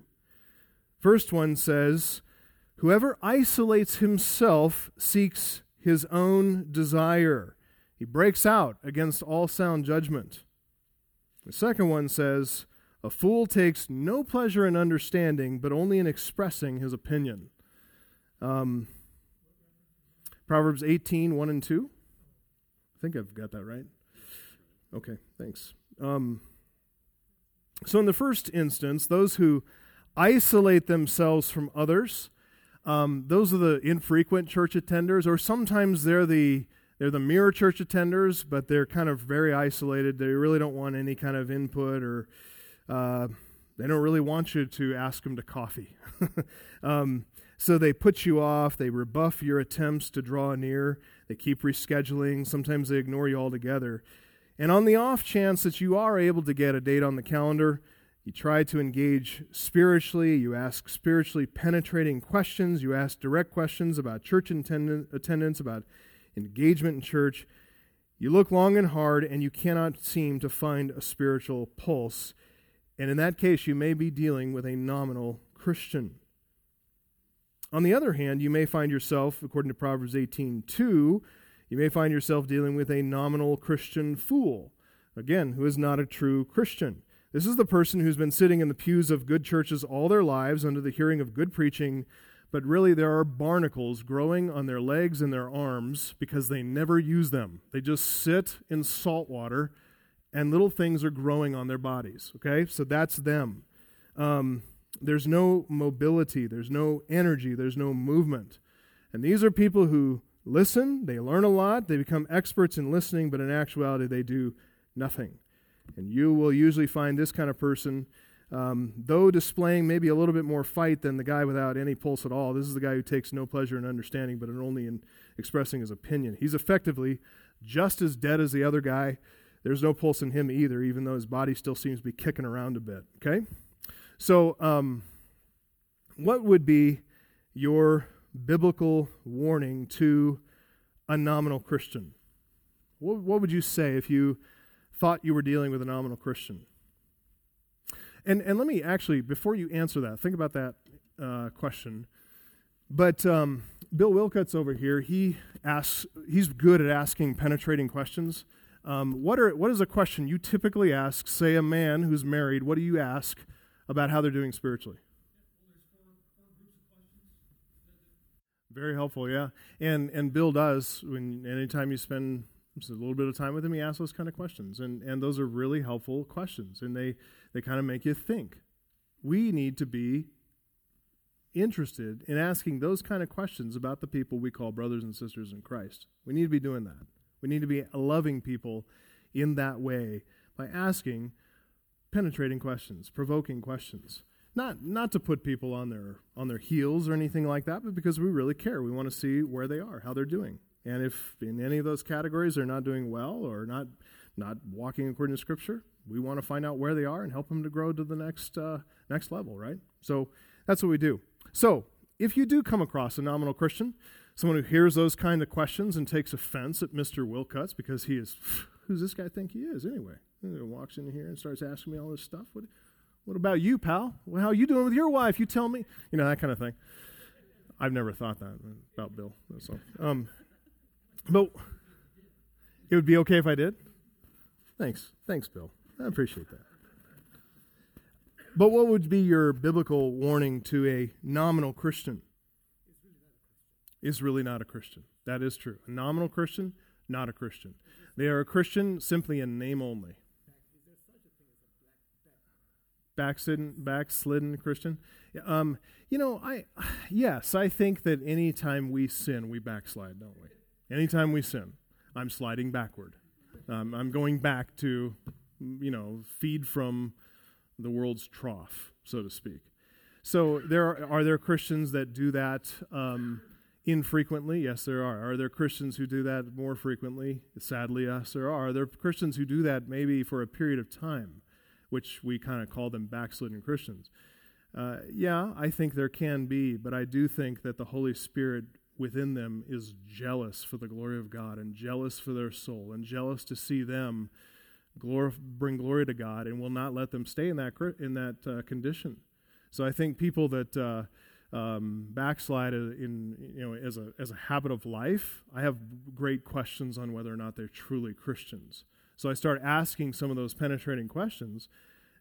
[0.99, 2.21] First one says,
[2.77, 7.55] Whoever isolates himself seeks his own desire.
[7.97, 10.43] He breaks out against all sound judgment.
[11.45, 12.65] The second one says,
[13.03, 17.49] A fool takes no pleasure in understanding, but only in expressing his opinion.
[18.41, 18.87] Um,
[20.45, 21.89] Proverbs 18, 1 and 2.
[22.97, 23.85] I think I've got that right.
[24.93, 25.75] Okay, thanks.
[26.01, 26.41] Um,
[27.85, 29.63] so, in the first instance, those who
[30.15, 32.31] isolate themselves from others,
[32.85, 36.65] um, those are the infrequent church attenders, or sometimes they're the
[36.97, 40.17] they're the mirror church attenders, but they're kind of very isolated.
[40.17, 42.27] They really don't want any kind of input, or
[42.89, 43.27] uh,
[43.77, 45.95] they don't really want you to ask them to coffee.
[46.83, 47.25] um,
[47.59, 48.75] so they put you off.
[48.75, 50.99] They rebuff your attempts to draw near.
[51.27, 52.47] They keep rescheduling.
[52.47, 54.03] Sometimes they ignore you altogether.
[54.59, 57.23] And on the off chance that you are able to get a date on the
[57.23, 57.81] calendar,
[58.23, 60.35] you try to engage spiritually.
[60.35, 62.81] You ask spiritually penetrating questions.
[62.81, 65.83] You ask direct questions about church attendance, about
[66.35, 67.47] engagement in church.
[68.19, 72.33] You look long and hard, and you cannot seem to find a spiritual pulse.
[72.97, 76.15] And in that case, you may be dealing with a nominal Christian.
[77.71, 81.21] On the other hand, you may find yourself, according to Proverbs 18 2,
[81.69, 84.71] you may find yourself dealing with a nominal Christian fool,
[85.17, 87.01] again, who is not a true Christian.
[87.33, 90.23] This is the person who's been sitting in the pews of good churches all their
[90.23, 92.05] lives under the hearing of good preaching,
[92.51, 96.97] but really there are barnacles growing on their legs and their arms because they never
[96.97, 97.59] use them.
[97.73, 99.71] They just sit in salt water
[100.31, 102.31] and little things are growing on their bodies.
[102.37, 102.65] Okay?
[102.65, 103.63] So that's them.
[104.15, 104.63] Um,
[105.01, 108.59] there's no mobility, there's no energy, there's no movement.
[109.13, 113.29] And these are people who listen, they learn a lot, they become experts in listening,
[113.29, 114.55] but in actuality, they do
[114.95, 115.39] nothing.
[115.95, 118.07] And you will usually find this kind of person,
[118.51, 122.25] um, though displaying maybe a little bit more fight than the guy without any pulse
[122.25, 122.53] at all.
[122.53, 125.01] This is the guy who takes no pleasure in understanding, but only in
[125.37, 126.37] expressing his opinion.
[126.39, 127.19] He's effectively
[127.63, 129.17] just as dead as the other guy.
[129.63, 132.45] There's no pulse in him either, even though his body still seems to be kicking
[132.45, 133.03] around a bit.
[133.17, 133.45] Okay?
[134.17, 135.03] So, um,
[136.15, 137.01] what would be
[137.53, 138.07] your
[138.45, 140.39] biblical warning to
[141.07, 142.13] a nominal Christian?
[142.99, 144.37] What, what would you say if you
[144.97, 146.65] thought you were dealing with a nominal Christian.
[148.25, 150.75] And, and let me actually, before you answer that, think about that
[151.21, 152.07] uh, question.
[152.89, 153.63] But um,
[153.95, 158.43] Bill Wilcuts over here, he asks, he's good at asking penetrating questions.
[158.83, 162.63] Um, what, are, what is a question you typically ask, say, a man who's married?
[162.63, 163.45] What do you ask
[163.87, 164.97] about how they're doing spiritually?
[168.71, 169.49] Very helpful, yeah.
[169.79, 172.43] And and Bill does when anytime you spend
[172.89, 174.79] a little bit of time with him, he asks those kind of questions.
[174.79, 176.81] And, and those are really helpful questions.
[176.81, 177.15] And they,
[177.53, 178.57] they kind of make you think.
[179.23, 180.27] We need to be
[181.53, 185.51] interested in asking those kind of questions about the people we call brothers and sisters
[185.51, 186.05] in Christ.
[186.25, 187.07] We need to be doing that.
[187.41, 188.85] We need to be loving people
[189.33, 190.23] in that way
[190.55, 191.31] by asking
[192.11, 194.23] penetrating questions, provoking questions.
[194.55, 197.93] Not, not to put people on their, on their heels or anything like that, but
[197.93, 198.81] because we really care.
[198.81, 200.59] We want to see where they are, how they're doing.
[200.83, 203.87] And if in any of those categories they're not doing well or not
[204.37, 207.49] not walking according to Scripture, we want to find out where they are and help
[207.49, 209.77] them to grow to the next uh, next level, right?
[209.99, 210.29] So
[210.65, 211.19] that's what we do.
[211.51, 211.85] So
[212.19, 213.95] if you do come across a nominal Christian,
[214.35, 217.27] someone who hears those kind of questions and takes offense at Mr.
[217.27, 218.37] Wilcuts because he is,
[218.87, 220.15] who's this guy think he is anyway?
[220.41, 222.45] He walks in here and starts asking me all this stuff.
[222.53, 222.65] What,
[223.25, 224.15] what about you, pal?
[224.25, 225.39] Well, how are you doing with your wife?
[225.39, 225.85] You tell me.
[226.11, 226.73] You know, that kind of thing.
[227.79, 228.57] I've never thought that
[228.95, 229.33] about Bill.
[229.59, 230.29] So, um,
[231.29, 231.49] but
[232.89, 233.75] it would be okay if I did?
[234.79, 235.11] Thanks.
[235.25, 235.71] Thanks, Bill.
[235.99, 236.61] I appreciate that.
[238.55, 242.21] But what would be your biblical warning to a nominal Christian?
[244.01, 245.03] Is really not a Christian.
[245.25, 245.77] That is true.
[245.87, 246.73] A nominal Christian,
[247.09, 247.73] not a Christian.
[248.15, 250.13] They are a Christian simply in name only.
[253.17, 254.97] Backslidden, backslidden Christian.
[255.45, 255.77] Um,
[256.09, 256.65] you know, I
[257.09, 260.95] yes, I think that anytime we sin, we backslide, don't we?
[260.95, 261.73] Anytime we sin,
[262.15, 263.15] I'm sliding backward.
[263.67, 265.15] Um, I'm going back to,
[265.59, 267.13] you know, feed from
[267.77, 269.59] the world's trough, so to speak.
[270.23, 273.41] So there are, are there Christians that do that um,
[273.85, 274.61] infrequently?
[274.61, 275.31] Yes, there are.
[275.31, 277.41] Are there Christians who do that more frequently?
[277.59, 278.67] Sadly, yes, there are.
[278.67, 281.41] Are there Christians who do that maybe for a period of time,
[281.89, 284.09] which we kind of call them backslidden Christians?
[284.77, 288.65] Uh, yeah, I think there can be, but I do think that the Holy Spirit
[288.97, 293.03] within them is jealous for the glory of God and jealous for their soul and
[293.03, 294.29] jealous to see them
[294.99, 298.35] glor- bring glory to God and will not let them stay in that in that
[298.45, 299.17] uh, condition.
[299.69, 301.03] So I think people that uh,
[301.55, 305.77] um, backslide in you know as a as a habit of life, I have
[306.13, 308.83] great questions on whether or not they're truly Christians.
[309.17, 311.67] So I start asking some of those penetrating questions,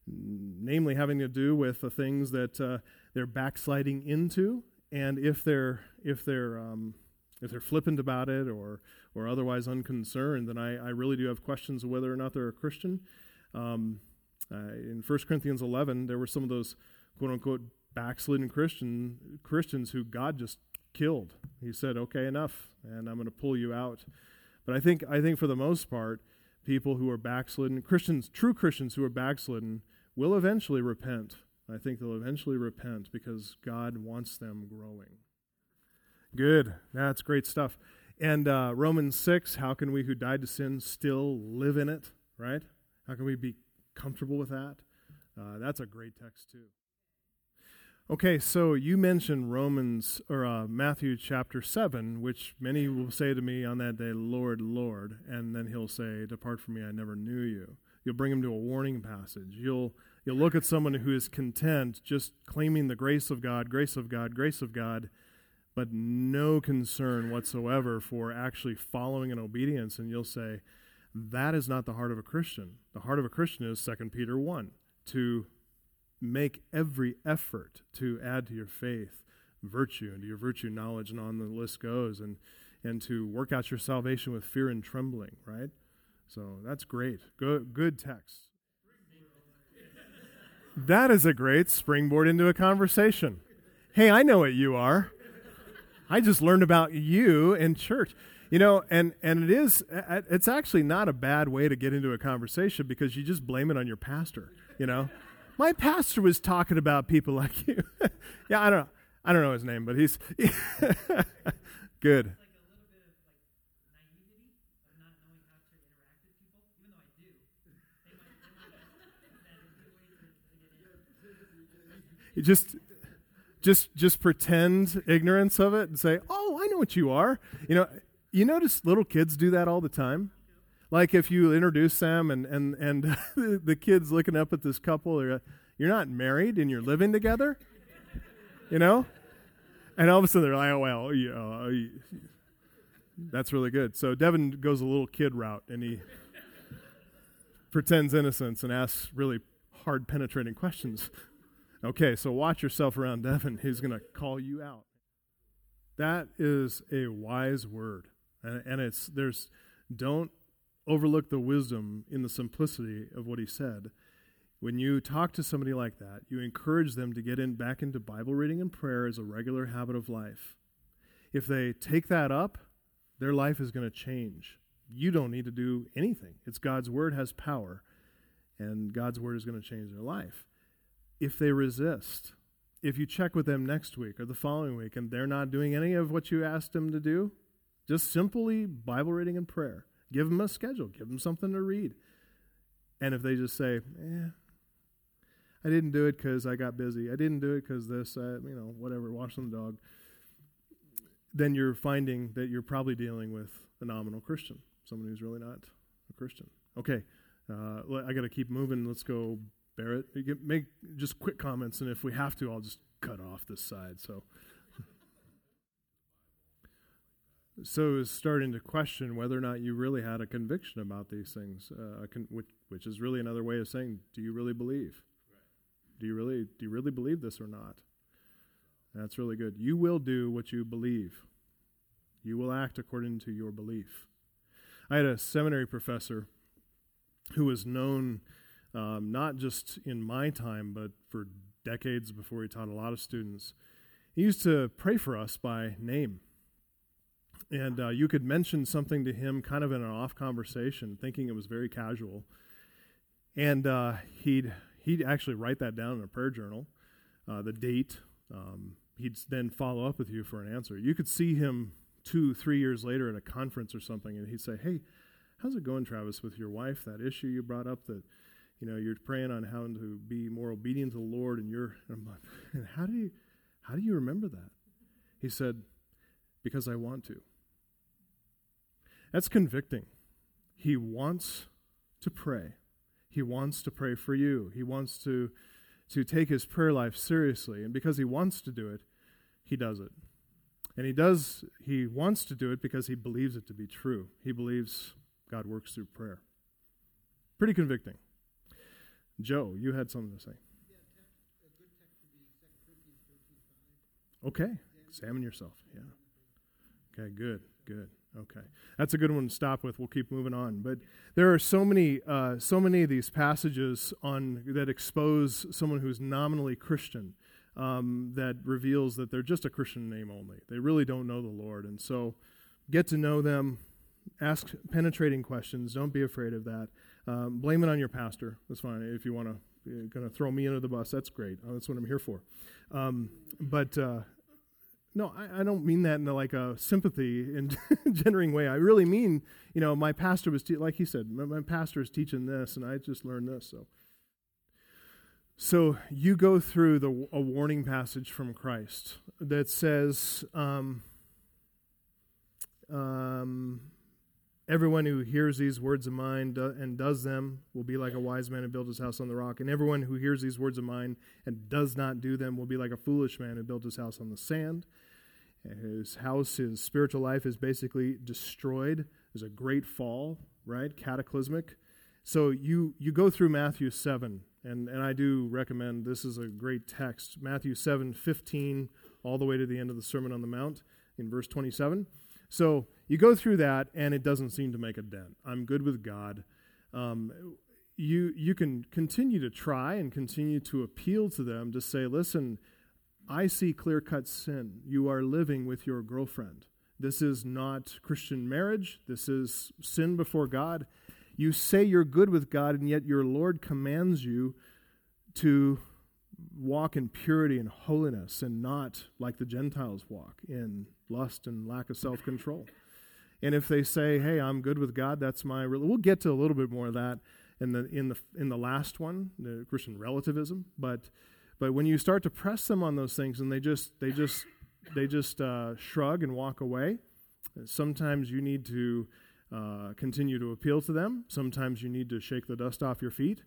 [0.06, 2.78] namely having to do with the things that uh,
[3.14, 6.94] they're backsliding into and if they're if they're um,
[7.42, 8.80] if they're flippant about it or
[9.14, 12.48] or otherwise unconcerned, then I, I really do have questions of whether or not they're
[12.48, 13.00] a Christian.
[13.54, 14.00] Um,
[14.52, 16.76] uh, in 1 Corinthians 11, there were some of those
[17.18, 17.62] quote unquote
[17.94, 20.58] backslidden Christian Christians who God just
[20.94, 21.34] killed.
[21.60, 24.04] He said, "Okay, enough, and I'm going to pull you out."
[24.64, 26.20] But I think I think for the most part,
[26.66, 29.82] people who are backslidden Christians, true Christians who are backslidden,
[30.14, 31.36] will eventually repent
[31.72, 35.18] I think they'll eventually repent because God wants them growing.
[36.34, 36.74] Good.
[36.94, 37.76] That's great stuff.
[38.20, 42.12] And uh, Romans 6, how can we who died to sin still live in it,
[42.38, 42.62] right?
[43.06, 43.56] How can we be
[43.94, 44.76] comfortable with that?
[45.38, 46.66] Uh, that's a great text, too.
[48.08, 53.42] Okay, so you mentioned Romans or uh, Matthew chapter 7, which many will say to
[53.42, 55.18] me on that day, Lord, Lord.
[55.28, 57.78] And then he'll say, Depart from me, I never knew you.
[58.04, 59.56] You'll bring him to a warning passage.
[59.58, 59.92] You'll
[60.24, 64.08] you'll look at someone who is content just claiming the grace of God, grace of
[64.08, 65.10] God, grace of God,
[65.74, 70.60] but no concern whatsoever for actually following in obedience, and you'll say,
[71.12, 72.76] that is not the heart of a Christian.
[72.94, 74.70] The heart of a Christian is 2 Peter 1
[75.06, 75.46] to
[76.32, 79.22] make every effort to add to your faith
[79.62, 82.36] virtue, and to your virtue knowledge, and on the list goes, and,
[82.84, 85.70] and to work out your salvation with fear and trembling, right?
[86.28, 87.20] So that's great.
[87.36, 88.48] Good, good text.
[90.76, 93.40] That is a great springboard into a conversation.
[93.94, 95.10] Hey, I know what you are.
[96.10, 98.14] I just learned about you in church.
[98.50, 102.12] You know, and, and it is, it's actually not a bad way to get into
[102.12, 105.08] a conversation because you just blame it on your pastor, you know?
[105.58, 107.82] My pastor was talking about people like you.
[108.48, 108.88] yeah, I don't know.
[109.24, 110.18] I don't know his name, but he's
[112.00, 112.36] good.
[122.42, 122.76] just
[123.62, 127.74] just just pretend ignorance of it and say, "Oh, I know what you are." You
[127.74, 127.86] know,
[128.30, 130.30] you notice little kids do that all the time.
[130.90, 135.22] Like if you introduce them and and and the kids looking up at this couple,
[135.22, 135.42] you're,
[135.78, 137.58] you're not married and you're living together.
[138.70, 139.06] You know,
[139.96, 141.88] and all of a sudden they're like, "Oh well, yeah,
[143.16, 146.00] that's really good." So Devin goes a little kid route and he
[147.70, 149.40] pretends innocence and asks really
[149.84, 151.10] hard, penetrating questions.
[151.84, 153.60] Okay, so watch yourself around Devin.
[153.62, 154.84] He's going to call you out.
[155.96, 158.08] That is a wise word.
[158.42, 159.48] And, and it's, there's,
[159.94, 160.30] don't
[160.86, 163.90] overlook the wisdom in the simplicity of what he said.
[164.60, 168.00] When you talk to somebody like that, you encourage them to get in back into
[168.00, 170.56] Bible reading and prayer as a regular habit of life.
[171.32, 172.58] If they take that up,
[173.18, 174.58] their life is going to change.
[174.88, 176.34] You don't need to do anything.
[176.46, 177.82] It's God's word has power,
[178.58, 180.46] and God's word is going to change their life
[181.20, 182.32] if they resist,
[182.82, 185.74] if you check with them next week or the following week and they're not doing
[185.74, 187.32] any of what you asked them to do,
[187.88, 189.86] just simply Bible reading and prayer.
[190.12, 191.94] Give them a schedule, give them something to read.
[193.00, 194.28] And if they just say, eh,
[195.64, 198.38] I didn't do it because I got busy, I didn't do it because this, uh,
[198.42, 199.76] you know, whatever, washing the dog,
[201.34, 205.58] then you're finding that you're probably dealing with a nominal Christian, someone who's really not
[206.08, 206.48] a Christian.
[206.78, 207.02] Okay,
[207.50, 208.86] uh, I got to keep moving.
[208.86, 209.38] Let's go
[209.76, 210.06] Barrett.
[210.42, 210.66] Make
[210.96, 214.00] just quick comments, and if we have to, I'll just cut off this side.
[214.00, 214.22] So,
[217.62, 221.32] so is starting to question whether or not you really had a conviction about these
[221.32, 225.02] things, uh, con- which, which is really another way of saying, do you really believe?
[225.98, 227.76] Do you really do you really believe this or not?
[228.94, 229.54] That's really good.
[229.56, 231.22] You will do what you believe.
[232.22, 234.06] You will act according to your belief.
[234.90, 236.26] I had a seminary professor
[237.34, 238.20] who was known
[238.74, 241.28] um, not just in my time, but for
[241.64, 243.54] decades before he taught a lot of students.
[244.14, 246.20] He used to pray for us by name.
[247.50, 251.28] And uh, you could mention something to him kind of in an off conversation, thinking
[251.28, 252.24] it was very casual.
[253.36, 256.66] And uh, he'd, he'd actually write that down in a prayer journal,
[257.30, 257.98] uh, the date.
[258.34, 260.76] Um, he'd then follow up with you for an answer.
[260.76, 261.72] You could see him
[262.04, 264.80] two, three years later at a conference or something, and he'd say, Hey,
[265.42, 266.84] how's it going, Travis, with your wife?
[266.84, 268.02] That issue you brought up that
[268.60, 271.76] you know, you're praying on how to be more obedient to the Lord, and you're,
[271.88, 273.10] and I'm like, how do you,
[273.62, 274.50] how do you remember that?
[275.20, 275.62] He said,
[276.42, 277.20] because I want to.
[279.16, 279.86] That's convicting.
[280.54, 281.46] He wants
[282.02, 282.56] to pray.
[283.08, 284.52] He wants to pray for you.
[284.54, 285.30] He wants to,
[285.88, 287.64] to take his prayer life seriously.
[287.64, 288.82] And because he wants to do it,
[289.42, 289.88] he does it.
[290.76, 294.08] And he does, he wants to do it because he believes it to be true.
[294.22, 294.92] He believes
[295.30, 296.20] God works through prayer.
[297.38, 297.96] Pretty convicting.
[299.22, 300.36] Joe, you had something to say.
[304.26, 305.54] Okay, examine yourself.
[305.72, 305.80] Yeah.
[306.92, 307.88] Okay, good, good.
[308.18, 308.46] Okay,
[308.78, 309.78] that's a good one to stop with.
[309.78, 310.60] We'll keep moving on.
[310.62, 310.78] But
[311.14, 316.00] there are so many, uh, so many of these passages on that expose someone who's
[316.00, 317.14] nominally Christian.
[317.58, 320.36] Um, that reveals that they're just a Christian name only.
[320.50, 322.14] They really don't know the Lord, and so
[322.70, 323.56] get to know them.
[324.20, 325.72] Ask penetrating questions.
[325.72, 326.68] Don't be afraid of that.
[327.06, 328.38] Um, blame it on your pastor.
[328.48, 328.82] That's fine.
[328.82, 330.90] If you want to, you're going to throw me under the bus.
[330.90, 331.38] That's great.
[331.48, 332.22] Uh, that's what I'm here for.
[332.72, 334.00] Um, but uh,
[334.96, 337.56] no, I, I, don't mean that in a, like a sympathy and
[337.92, 338.48] generating way.
[338.48, 341.82] I really mean, you know, my pastor was te- like he said, my, my pastor
[341.82, 343.46] is teaching this, and I just learned this.
[343.50, 343.66] So,
[345.36, 350.24] so you go through the a warning passage from Christ that says.
[350.32, 350.82] Um,
[352.72, 353.60] um,
[354.48, 357.98] Everyone who hears these words of mine do, and does them will be like a
[357.98, 359.40] wise man who built his house on the rock.
[359.40, 362.56] And everyone who hears these words of mine and does not do them will be
[362.56, 364.64] like a foolish man who built his house on the sand.
[365.62, 368.86] His house, his spiritual life is basically destroyed.
[369.12, 370.76] There's a great fall, right?
[370.76, 371.56] Cataclysmic.
[372.04, 376.28] So you, you go through Matthew 7, and, and I do recommend this is a
[376.28, 377.18] great text.
[377.20, 378.68] Matthew 7, 15,
[379.02, 380.62] all the way to the end of the Sermon on the Mount
[380.98, 381.86] in verse 27.
[382.28, 385.16] So you go through that, and it doesn't seem to make a dent.
[385.24, 386.24] I'm good with God.
[386.72, 387.36] Um,
[387.76, 392.38] you you can continue to try and continue to appeal to them to say, listen,
[393.08, 394.60] I see clear cut sin.
[394.66, 396.46] You are living with your girlfriend.
[396.78, 398.80] This is not Christian marriage.
[398.86, 400.66] This is sin before God.
[401.16, 404.34] You say you're good with God, and yet your Lord commands you
[405.14, 405.58] to
[406.38, 411.70] walk in purity and holiness and not like the Gentiles walk in lust and lack
[411.70, 412.46] of self control.
[413.22, 415.42] And if they say, "Hey, I'm good with God," that's my.
[415.44, 415.58] Re-.
[415.58, 416.98] We'll get to a little bit more of that
[417.40, 420.46] in the in the in the last one, the Christian relativism.
[420.58, 420.90] But
[421.38, 424.24] but when you start to press them on those things, and they just they just
[424.74, 426.78] they just uh, shrug and walk away.
[427.44, 428.88] Sometimes you need to
[429.34, 431.04] uh, continue to appeal to them.
[431.08, 433.22] Sometimes you need to shake the dust off your feet.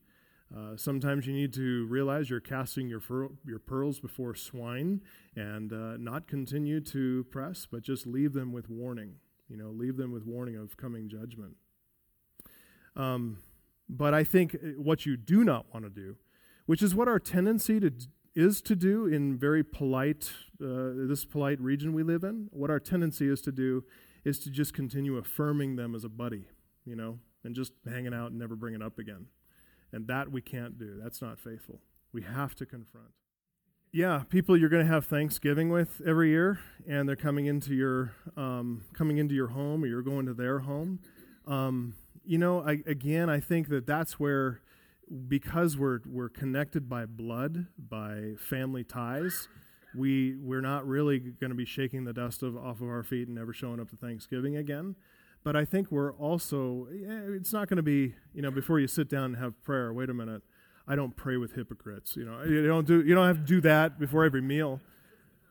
[0.55, 3.01] Uh, sometimes you need to realize you're casting your,
[3.45, 5.01] your pearls before swine
[5.35, 9.15] and uh, not continue to press, but just leave them with warning.
[9.47, 11.55] You know, leave them with warning of coming judgment.
[12.95, 13.37] Um,
[13.87, 16.15] but I think uh, what you do not want to do,
[16.69, 17.91] which is what our tendency to
[18.35, 22.47] is to do in very polite uh, this polite region we live in.
[22.51, 23.83] What our tendency is to do
[24.23, 26.45] is to just continue affirming them as a buddy,
[26.85, 29.25] you know, and just hanging out and never bring it up again.
[29.91, 30.99] And that we can't do.
[31.01, 31.81] That's not faithful.
[32.13, 33.09] We have to confront
[33.91, 38.13] yeah, people you're going to have Thanksgiving with every year, and they're coming into your
[38.37, 40.99] um, coming into your home, or you're going to their home.
[41.47, 44.61] Um, you know, I, again, I think that that's where,
[45.27, 49.47] because we're we're connected by blood, by family ties,
[49.95, 53.27] we we're not really going to be shaking the dust of, off of our feet
[53.27, 54.95] and never showing up to Thanksgiving again.
[55.43, 58.87] But I think we're also, eh, it's not going to be, you know, before you
[58.87, 59.93] sit down and have prayer.
[59.93, 60.43] Wait a minute
[60.89, 62.17] I don't pray with hypocrites.
[62.17, 64.81] You know, you don't do you don't have to do that before every meal.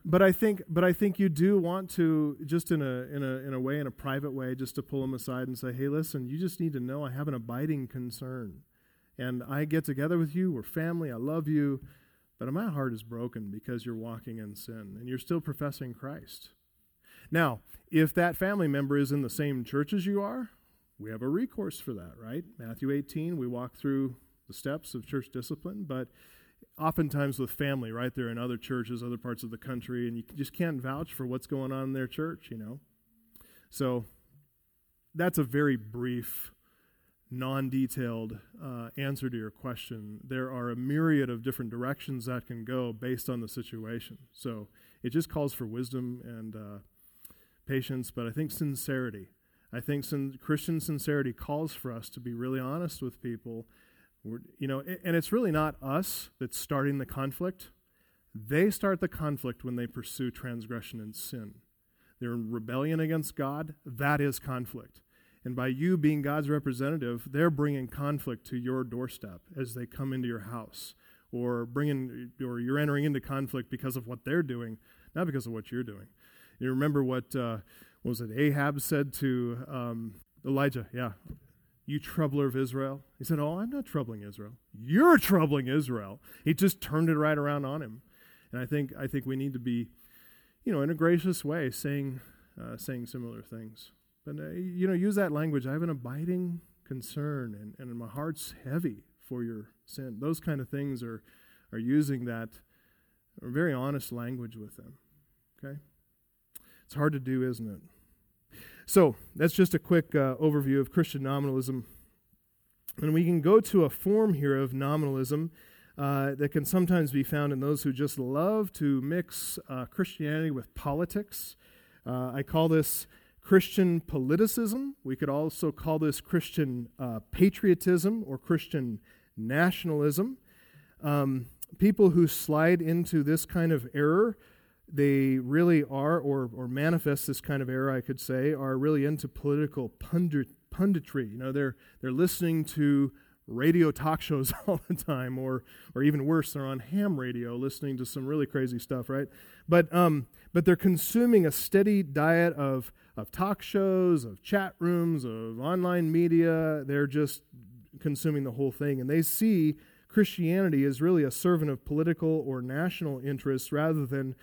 [0.03, 3.47] But I think but I think you do want to just in a in a
[3.47, 5.87] in a way in a private way just to pull them aside and say, "Hey,
[5.87, 8.63] listen, you just need to know I have an abiding concern.
[9.19, 11.81] And I get together with you, we're family, I love you,
[12.39, 16.51] but my heart is broken because you're walking in sin and you're still professing Christ."
[17.29, 17.61] Now,
[17.91, 20.51] if that family member is in the same church as you are,
[20.97, 22.45] we have a recourse for that, right?
[22.57, 24.15] Matthew 18, we walk through
[24.47, 26.07] the steps of church discipline, but
[26.77, 28.15] oftentimes with family, right?
[28.15, 31.27] They're in other churches, other parts of the country, and you just can't vouch for
[31.27, 32.79] what's going on in their church, you know?
[33.69, 34.05] So
[35.13, 36.53] that's a very brief
[37.31, 40.19] non detailed uh, answer to your question.
[40.23, 44.17] There are a myriad of different directions that can go based on the situation.
[44.31, 44.67] So
[45.03, 46.79] it just calls for wisdom and uh,
[47.67, 49.29] patience, but I think sincerity.
[49.71, 53.67] I think sin- Christian sincerity calls for us to be really honest with people.
[54.23, 57.69] We're, you know, and it's really not us that's starting the conflict.
[58.33, 61.55] They start the conflict when they pursue transgression and sin.
[62.19, 63.75] They're in rebellion against God.
[63.85, 64.99] That is conflict.
[65.49, 70.13] And by you being God's representative, they're bringing conflict to your doorstep as they come
[70.13, 70.93] into your house,
[71.31, 74.77] or bringing, or you're entering into conflict because of what they're doing,
[75.15, 76.05] not because of what you're doing.
[76.59, 77.57] You remember what, uh,
[78.03, 78.29] what was it?
[78.31, 80.13] Ahab said to um,
[80.45, 81.13] Elijah, "Yeah,
[81.87, 84.51] you troubler of Israel." He said, "Oh, I'm not troubling Israel.
[84.71, 88.03] You're troubling Israel." He just turned it right around on him.
[88.51, 89.87] And I think I think we need to be,
[90.63, 92.19] you know, in a gracious way, saying
[92.61, 93.93] uh, saying similar things.
[94.29, 95.65] But, uh, you know, use that language.
[95.65, 100.17] I have an abiding concern, and, and my heart's heavy for your sin.
[100.19, 101.23] Those kind of things are,
[101.71, 102.49] are using that
[103.41, 104.93] very honest language with them.
[105.57, 105.79] Okay?
[106.85, 108.59] It's hard to do, isn't it?
[108.85, 111.85] So, that's just a quick uh, overview of Christian nominalism.
[113.01, 115.49] And we can go to a form here of nominalism
[115.97, 120.51] uh, that can sometimes be found in those who just love to mix uh, Christianity
[120.51, 121.55] with politics.
[122.05, 123.07] Uh, I call this
[123.49, 124.91] Christian politicism.
[125.03, 128.99] We could also call this Christian uh, patriotism or Christian
[129.35, 130.37] nationalism.
[131.01, 131.47] Um,
[131.79, 134.37] people who slide into this kind of error,
[134.87, 139.03] they really are, or, or manifest this kind of error, I could say, are really
[139.03, 141.31] into political pundit, punditry.
[141.31, 143.11] You know, they're, they're listening to
[143.47, 145.63] radio talk shows all the time, or,
[145.95, 149.27] or even worse, they're on ham radio listening to some really crazy stuff, right?
[149.67, 155.25] But, um, but they're consuming a steady diet of of talk shows, of chat rooms,
[155.25, 156.83] of online media.
[156.85, 157.41] They're just
[157.99, 158.99] consuming the whole thing.
[158.99, 159.75] And they see
[160.07, 164.35] Christianity as really a servant of political or national interests rather than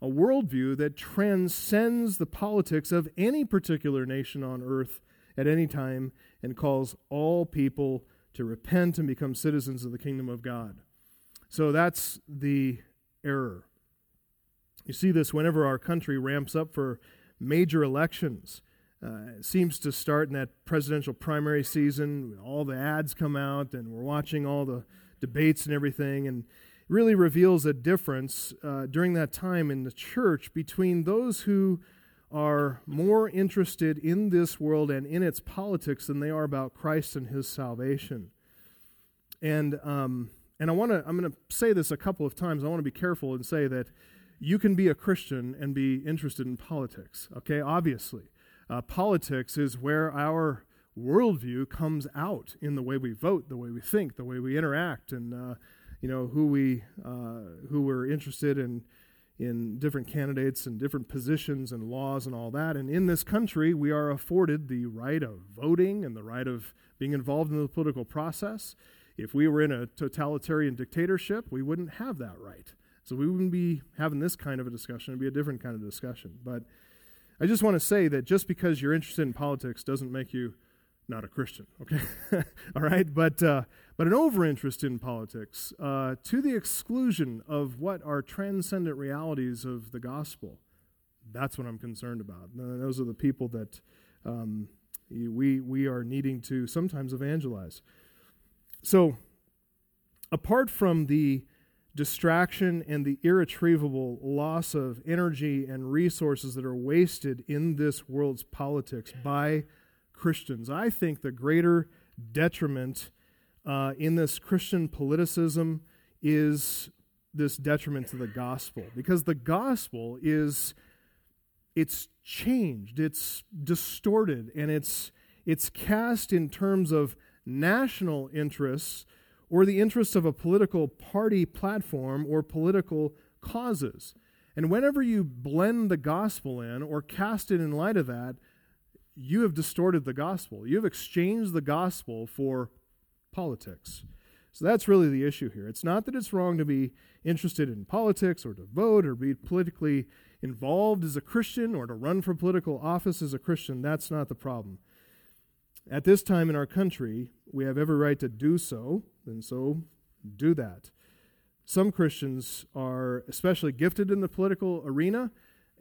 [0.00, 5.00] a worldview that transcends the politics of any particular nation on earth
[5.36, 6.12] at any time
[6.42, 8.04] and calls all people
[8.34, 10.78] to repent and become citizens of the kingdom of God.
[11.48, 12.78] So that's the
[13.24, 13.66] error.
[14.84, 16.98] You see this whenever our country ramps up for
[17.42, 18.62] major elections.
[19.04, 22.38] Uh, it seems to start in that presidential primary season.
[22.44, 24.84] All the ads come out, and we're watching all the
[25.20, 26.44] debates and everything, and
[26.88, 31.80] really reveals a difference uh, during that time in the church between those who
[32.30, 37.16] are more interested in this world and in its politics than they are about Christ
[37.16, 38.30] and His salvation.
[39.40, 40.30] And um,
[40.60, 42.62] and I want to I'm going to say this a couple of times.
[42.62, 43.88] I want to be careful and say that
[44.42, 47.60] you can be a Christian and be interested in politics, okay?
[47.60, 48.24] Obviously.
[48.68, 50.64] Uh, politics is where our
[50.98, 54.58] worldview comes out in the way we vote, the way we think, the way we
[54.58, 55.54] interact, and uh,
[56.00, 58.82] you know who we uh, who we're interested in
[59.38, 62.76] in different candidates and different positions and laws and all that.
[62.76, 66.74] And in this country, we are afforded the right of voting and the right of
[66.98, 68.74] being involved in the political process.
[69.16, 72.72] If we were in a totalitarian dictatorship, we wouldn't have that right.
[73.04, 75.12] So we wouldn't be having this kind of a discussion.
[75.12, 76.38] It'd be a different kind of discussion.
[76.44, 76.62] But
[77.40, 80.54] I just want to say that just because you're interested in politics doesn't make you
[81.08, 82.00] not a Christian, okay?
[82.76, 83.12] All right?
[83.12, 83.62] But, uh,
[83.96, 89.90] but an overinterest in politics uh, to the exclusion of what are transcendent realities of
[89.90, 90.58] the gospel,
[91.30, 92.50] that's what I'm concerned about.
[92.54, 93.80] Those are the people that
[94.24, 94.68] um,
[95.10, 97.82] we, we are needing to sometimes evangelize.
[98.82, 99.16] So,
[100.30, 101.44] apart from the
[101.94, 108.42] distraction and the irretrievable loss of energy and resources that are wasted in this world's
[108.42, 109.64] politics by
[110.12, 110.70] Christians.
[110.70, 111.88] I think the greater
[112.32, 113.10] detriment
[113.66, 115.80] uh, in this Christian politicism
[116.22, 116.90] is
[117.34, 120.74] this detriment to the gospel because the gospel is
[121.74, 125.10] it's changed it's distorted and it's
[125.46, 127.16] it's cast in terms of
[127.46, 129.06] national interests
[129.52, 134.14] or the interests of a political party platform or political causes.
[134.56, 138.36] And whenever you blend the gospel in or cast it in light of that,
[139.14, 140.66] you have distorted the gospel.
[140.66, 142.70] You have exchanged the gospel for
[143.30, 144.04] politics.
[144.52, 145.68] So that's really the issue here.
[145.68, 146.92] It's not that it's wrong to be
[147.22, 150.06] interested in politics or to vote or be politically
[150.40, 153.82] involved as a Christian or to run for political office as a Christian.
[153.82, 154.78] That's not the problem.
[155.90, 159.82] At this time in our country, we have every right to do so, and so
[160.36, 160.90] do that.
[161.64, 165.30] Some Christians are especially gifted in the political arena,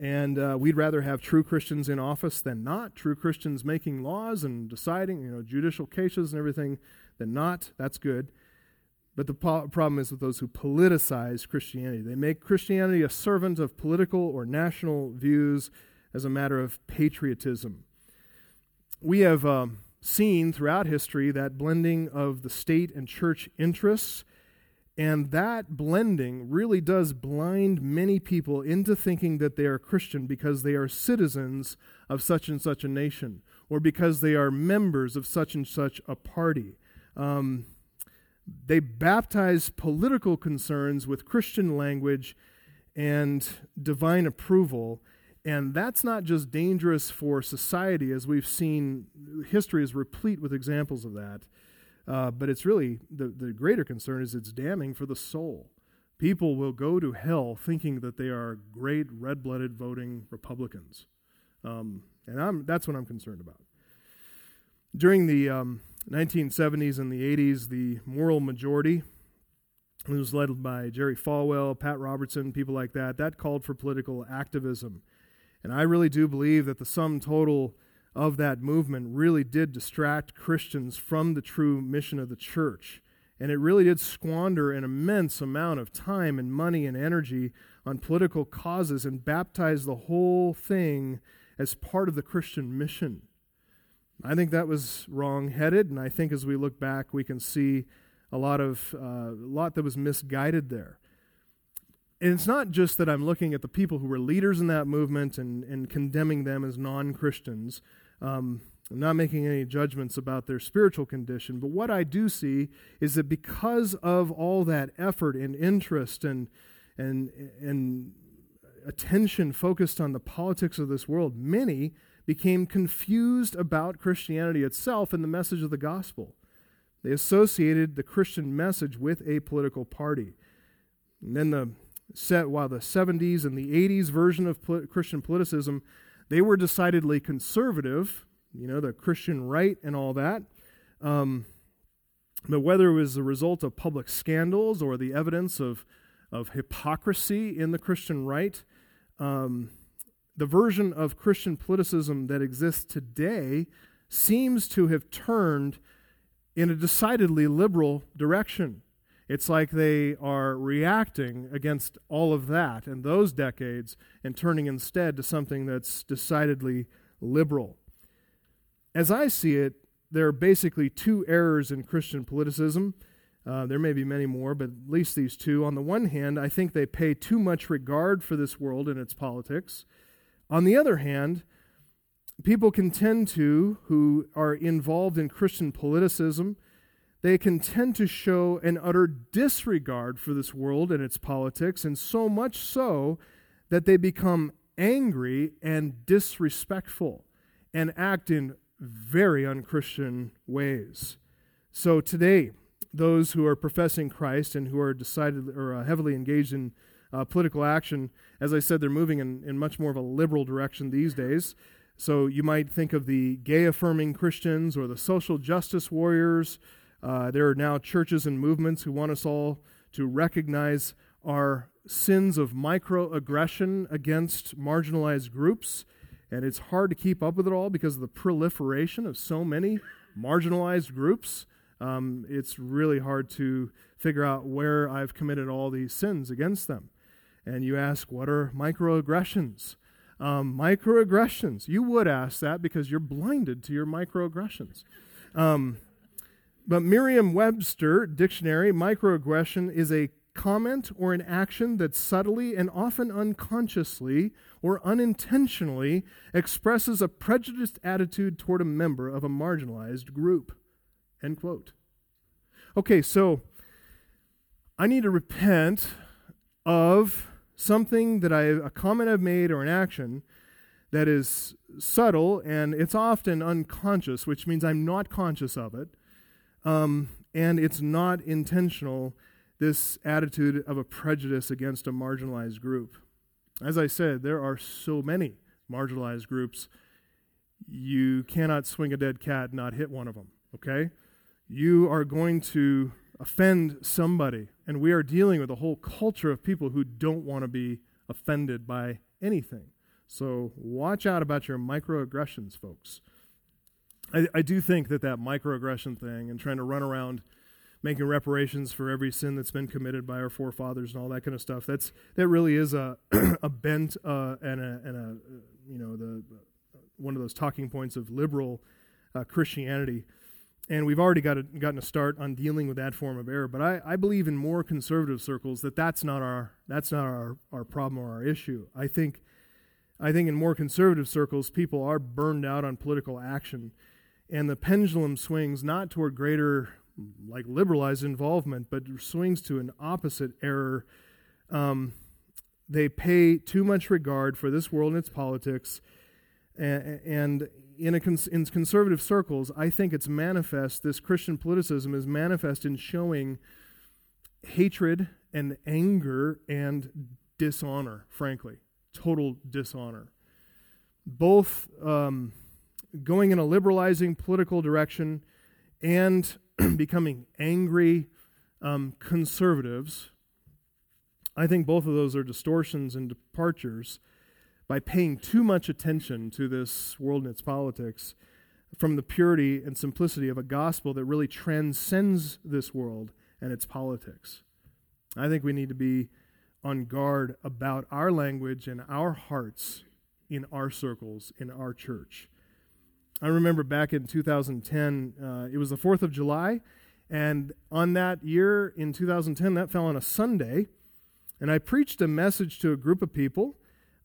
[0.02, 2.95] And uh, we'd rather have true Christians in office than not.
[2.95, 6.80] True Christians making laws and deciding, you know, judicial cases and everything
[7.20, 7.72] than not.
[7.78, 8.32] That's good.
[9.16, 12.02] But the po- problem is with those who politicize Christianity.
[12.02, 15.70] They make Christianity a servant of political or national views
[16.16, 17.84] as a matter of patriotism.
[19.02, 24.24] We have um, seen throughout history that blending of the state and church interests
[24.97, 30.64] and that blending really does blind many people into thinking that they are Christian because
[30.64, 31.78] they are citizens
[32.10, 36.02] of such and such a nation or because they are members of such and such
[36.08, 36.76] a party.
[37.16, 37.66] Um,
[38.66, 42.36] they baptize political concerns with Christian language
[42.95, 43.47] and
[43.82, 45.02] divine approval.
[45.44, 49.08] And that's not just dangerous for society, as we've seen,
[49.50, 51.42] history is replete with examples of that.
[52.08, 55.72] Uh, but it's really the, the greater concern is it's damning for the soul.
[56.18, 61.08] People will go to hell thinking that they are great red blooded voting Republicans.
[61.64, 63.62] Um, and I'm, that's what I'm concerned about.
[64.96, 69.02] During the um, 1970s and the 80s, the moral majority,
[70.08, 74.26] it was led by Jerry Falwell, Pat Robertson, people like that, that called for political
[74.30, 75.02] activism.
[75.64, 77.76] And I really do believe that the sum total
[78.16, 83.01] of that movement really did distract Christians from the true mission of the church.
[83.39, 87.51] And it really did squander an immense amount of time and money and energy
[87.86, 91.20] on political causes and baptize the whole thing
[91.57, 93.24] as part of the Christian mission.
[94.24, 97.39] I think that was wrong headed, and I think as we look back, we can
[97.39, 97.86] see
[98.32, 100.99] a lot of uh, a lot that was misguided there.
[102.22, 104.86] And it's not just that I'm looking at the people who were leaders in that
[104.86, 107.82] movement and, and condemning them as non Christians.
[108.22, 108.61] Um,
[108.91, 112.69] I'm not making any judgments about their spiritual condition, but what I do see
[112.99, 116.47] is that because of all that effort and interest and,
[116.97, 118.11] and, and
[118.86, 121.93] attention focused on the politics of this world, many
[122.28, 126.36] became confused about Christianity itself and the message of the gospel.
[127.03, 130.34] They associated the Christian message with a political party.
[131.22, 131.72] And then the
[132.18, 134.59] set while the 70s and the 80s version of
[134.89, 135.82] Christian politicism
[136.32, 140.43] they were decidedly conservative, you know, the Christian right and all that.
[141.01, 141.45] Um,
[142.47, 145.86] but whether it was the result of public scandals or the evidence of,
[146.32, 148.64] of hypocrisy in the Christian right,
[149.20, 149.72] um,
[150.38, 153.68] the version of Christian politicism that exists today
[154.07, 155.80] seems to have turned
[156.55, 158.84] in a decidedly liberal direction.
[159.32, 165.15] It's like they are reacting against all of that and those decades and turning instead
[165.15, 166.88] to something that's decidedly
[167.21, 167.77] liberal.
[168.93, 169.75] As I see it,
[170.11, 172.93] there are basically two errors in Christian politicism.
[173.45, 175.63] Uh, there may be many more, but at least these two.
[175.63, 178.99] On the one hand, I think they pay too much regard for this world and
[178.99, 179.86] its politics.
[180.49, 181.43] On the other hand,
[182.43, 186.57] people can tend to, who are involved in Christian politicism,
[187.22, 191.97] they can tend to show an utter disregard for this world and its politics, and
[191.97, 193.19] so much so
[193.69, 197.26] that they become angry and disrespectful
[197.74, 201.17] and act in very unchristian ways.
[201.72, 202.51] So today,
[202.93, 206.74] those who are professing Christ and who are decided or uh, heavily engaged in
[207.13, 208.09] uh, political action,
[208.39, 211.55] as I said, they're moving in, in much more of a liberal direction these days.
[211.95, 216.57] So you might think of the gay affirming Christians or the social justice warriors
[217.04, 219.60] uh, there are now churches and movements who want us all
[219.93, 220.93] to recognize
[221.26, 225.86] our sins of microaggression against marginalized groups.
[226.30, 229.43] And it's hard to keep up with it all because of the proliferation of so
[229.43, 229.80] many
[230.18, 231.45] marginalized groups.
[231.80, 236.89] Um, it's really hard to figure out where I've committed all these sins against them.
[237.45, 239.76] And you ask, what are microaggressions?
[240.20, 241.68] Um, microaggressions.
[241.68, 244.84] You would ask that because you're blinded to your microaggressions.
[245.34, 245.78] Um,
[246.72, 253.11] but Merriam Webster dictionary, microaggression is a comment or an action that subtly and often
[253.11, 260.53] unconsciously or unintentionally expresses a prejudiced attitude toward a member of a marginalized group.
[261.22, 261.74] End quote.
[262.78, 263.41] Okay, so
[264.80, 265.89] I need to repent
[266.65, 270.24] of something that I a comment I've made or an action
[270.91, 275.89] that is subtle and it's often unconscious, which means I'm not conscious of it
[276.64, 279.14] um, and it's not intentional,
[279.59, 282.95] this attitude of a prejudice against a marginalized group.
[283.64, 285.36] As I said, there are so many
[285.72, 286.68] marginalized groups.
[287.68, 290.89] You cannot swing a dead cat and not hit one of them, okay?
[291.47, 296.43] You are going to offend somebody, and we are dealing with a whole culture of
[296.43, 299.66] people who don't want to be offended by anything.
[300.07, 303.01] So watch out about your microaggressions, folks.
[304.14, 307.22] I, I do think that that microaggression thing and trying to run around
[307.84, 311.34] making reparations for every sin that's been committed by our forefathers and all that kind
[311.34, 311.66] of stuff.
[311.66, 312.97] That's that really is a
[313.41, 315.18] a bent uh, and a and a
[315.70, 316.24] you know the
[316.97, 318.62] one of those talking points of liberal
[319.16, 320.05] uh, Christianity.
[320.70, 323.47] And we've already got a, gotten a start on dealing with that form of error.
[323.47, 327.38] But I, I believe in more conservative circles that that's not our that's not our,
[327.51, 328.68] our problem or our issue.
[328.76, 329.24] I think
[329.99, 333.72] I think in more conservative circles people are burned out on political action,
[334.32, 336.69] and the pendulum swings not toward greater
[337.27, 340.86] like liberalized involvement, but swings to an opposite error.
[341.49, 341.93] Um,
[342.69, 345.82] they pay too much regard for this world and its politics,
[346.57, 350.84] and, in, cons- in conservative circles, I think it's manifest.
[350.84, 353.39] This Christian politicism is manifest in showing
[354.43, 356.89] hatred and anger and
[357.38, 358.05] dishonor.
[358.09, 358.57] Frankly,
[358.93, 360.11] total dishonor.
[361.05, 362.34] Both um,
[363.04, 365.24] going in a liberalizing political direction
[365.82, 366.38] and
[366.76, 368.08] becoming angry
[368.62, 370.12] um, conservatives.
[371.36, 374.00] I think both of those are distortions and departures
[374.68, 378.16] by paying too much attention to this world and its politics
[378.78, 383.12] from the purity and simplicity of a gospel that really transcends this world
[383.42, 384.44] and its politics.
[385.18, 386.10] I think we need to be
[386.64, 389.84] on guard about our language and our hearts
[390.30, 392.30] in our circles, in our church.
[393.24, 396.59] I remember back in 2010, uh, it was the 4th of July,
[397.07, 400.69] and on that year in 2010, that fell on a Sunday,
[401.39, 403.57] and I preached a message to a group of people,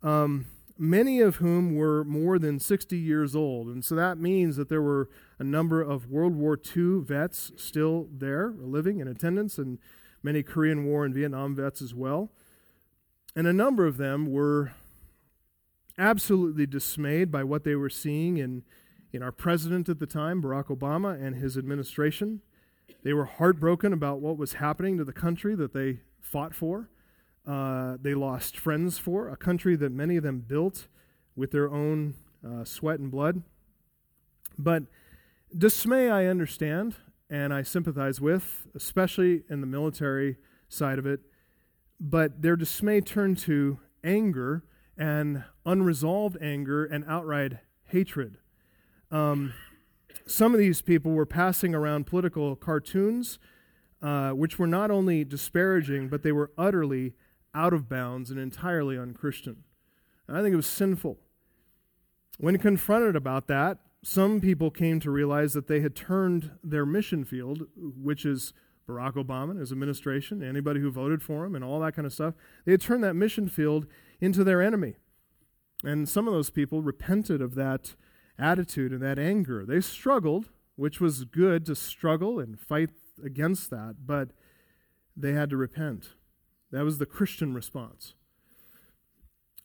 [0.03, 0.45] um,
[0.77, 3.69] many of whom were more than 60 years old.
[3.69, 5.09] And so that means that there were
[5.39, 9.79] a number of World War II vets still there, living in attendance, and
[10.23, 12.33] many Korean War and Vietnam vets as well.
[13.35, 14.73] And a number of them were
[15.97, 18.63] absolutely dismayed by what they were seeing in
[19.13, 22.41] in our president at the time, Barack Obama, and his administration.
[23.03, 26.91] They were heartbroken about what was happening to the country that they fought for.
[27.47, 30.89] Uh, they lost friends for, a country that many of them built
[31.37, 33.43] with their own uh, sweat and blood.
[34.59, 34.85] But
[35.57, 36.97] dismay, I understand
[37.31, 40.37] and I sympathize with, especially in the military
[40.69, 41.21] side of it.
[42.01, 44.65] But their dismay turned to anger
[44.97, 47.55] and unresolved anger and outright
[47.85, 48.39] hatred.
[49.17, 49.55] Um,
[50.27, 53.39] some of these people were passing around political cartoons,
[54.03, 57.15] uh, which were not only disparaging, but they were utterly
[57.55, 59.65] out of bounds and entirely unchristian.
[60.29, 61.19] And I think it was sinful.
[62.39, 67.25] When confronted about that, some people came to realize that they had turned their mission
[67.25, 68.53] field, which is
[68.87, 72.13] Barack Obama and his administration, anybody who voted for him, and all that kind of
[72.13, 73.87] stuff, they had turned that mission field
[74.21, 74.97] into their enemy.
[75.83, 77.95] And some of those people repented of that
[78.39, 79.65] attitude and that anger.
[79.65, 82.91] They struggled, which was good to struggle and fight
[83.25, 84.31] against that, but
[85.17, 86.11] they had to repent.
[86.71, 88.15] That was the Christian response.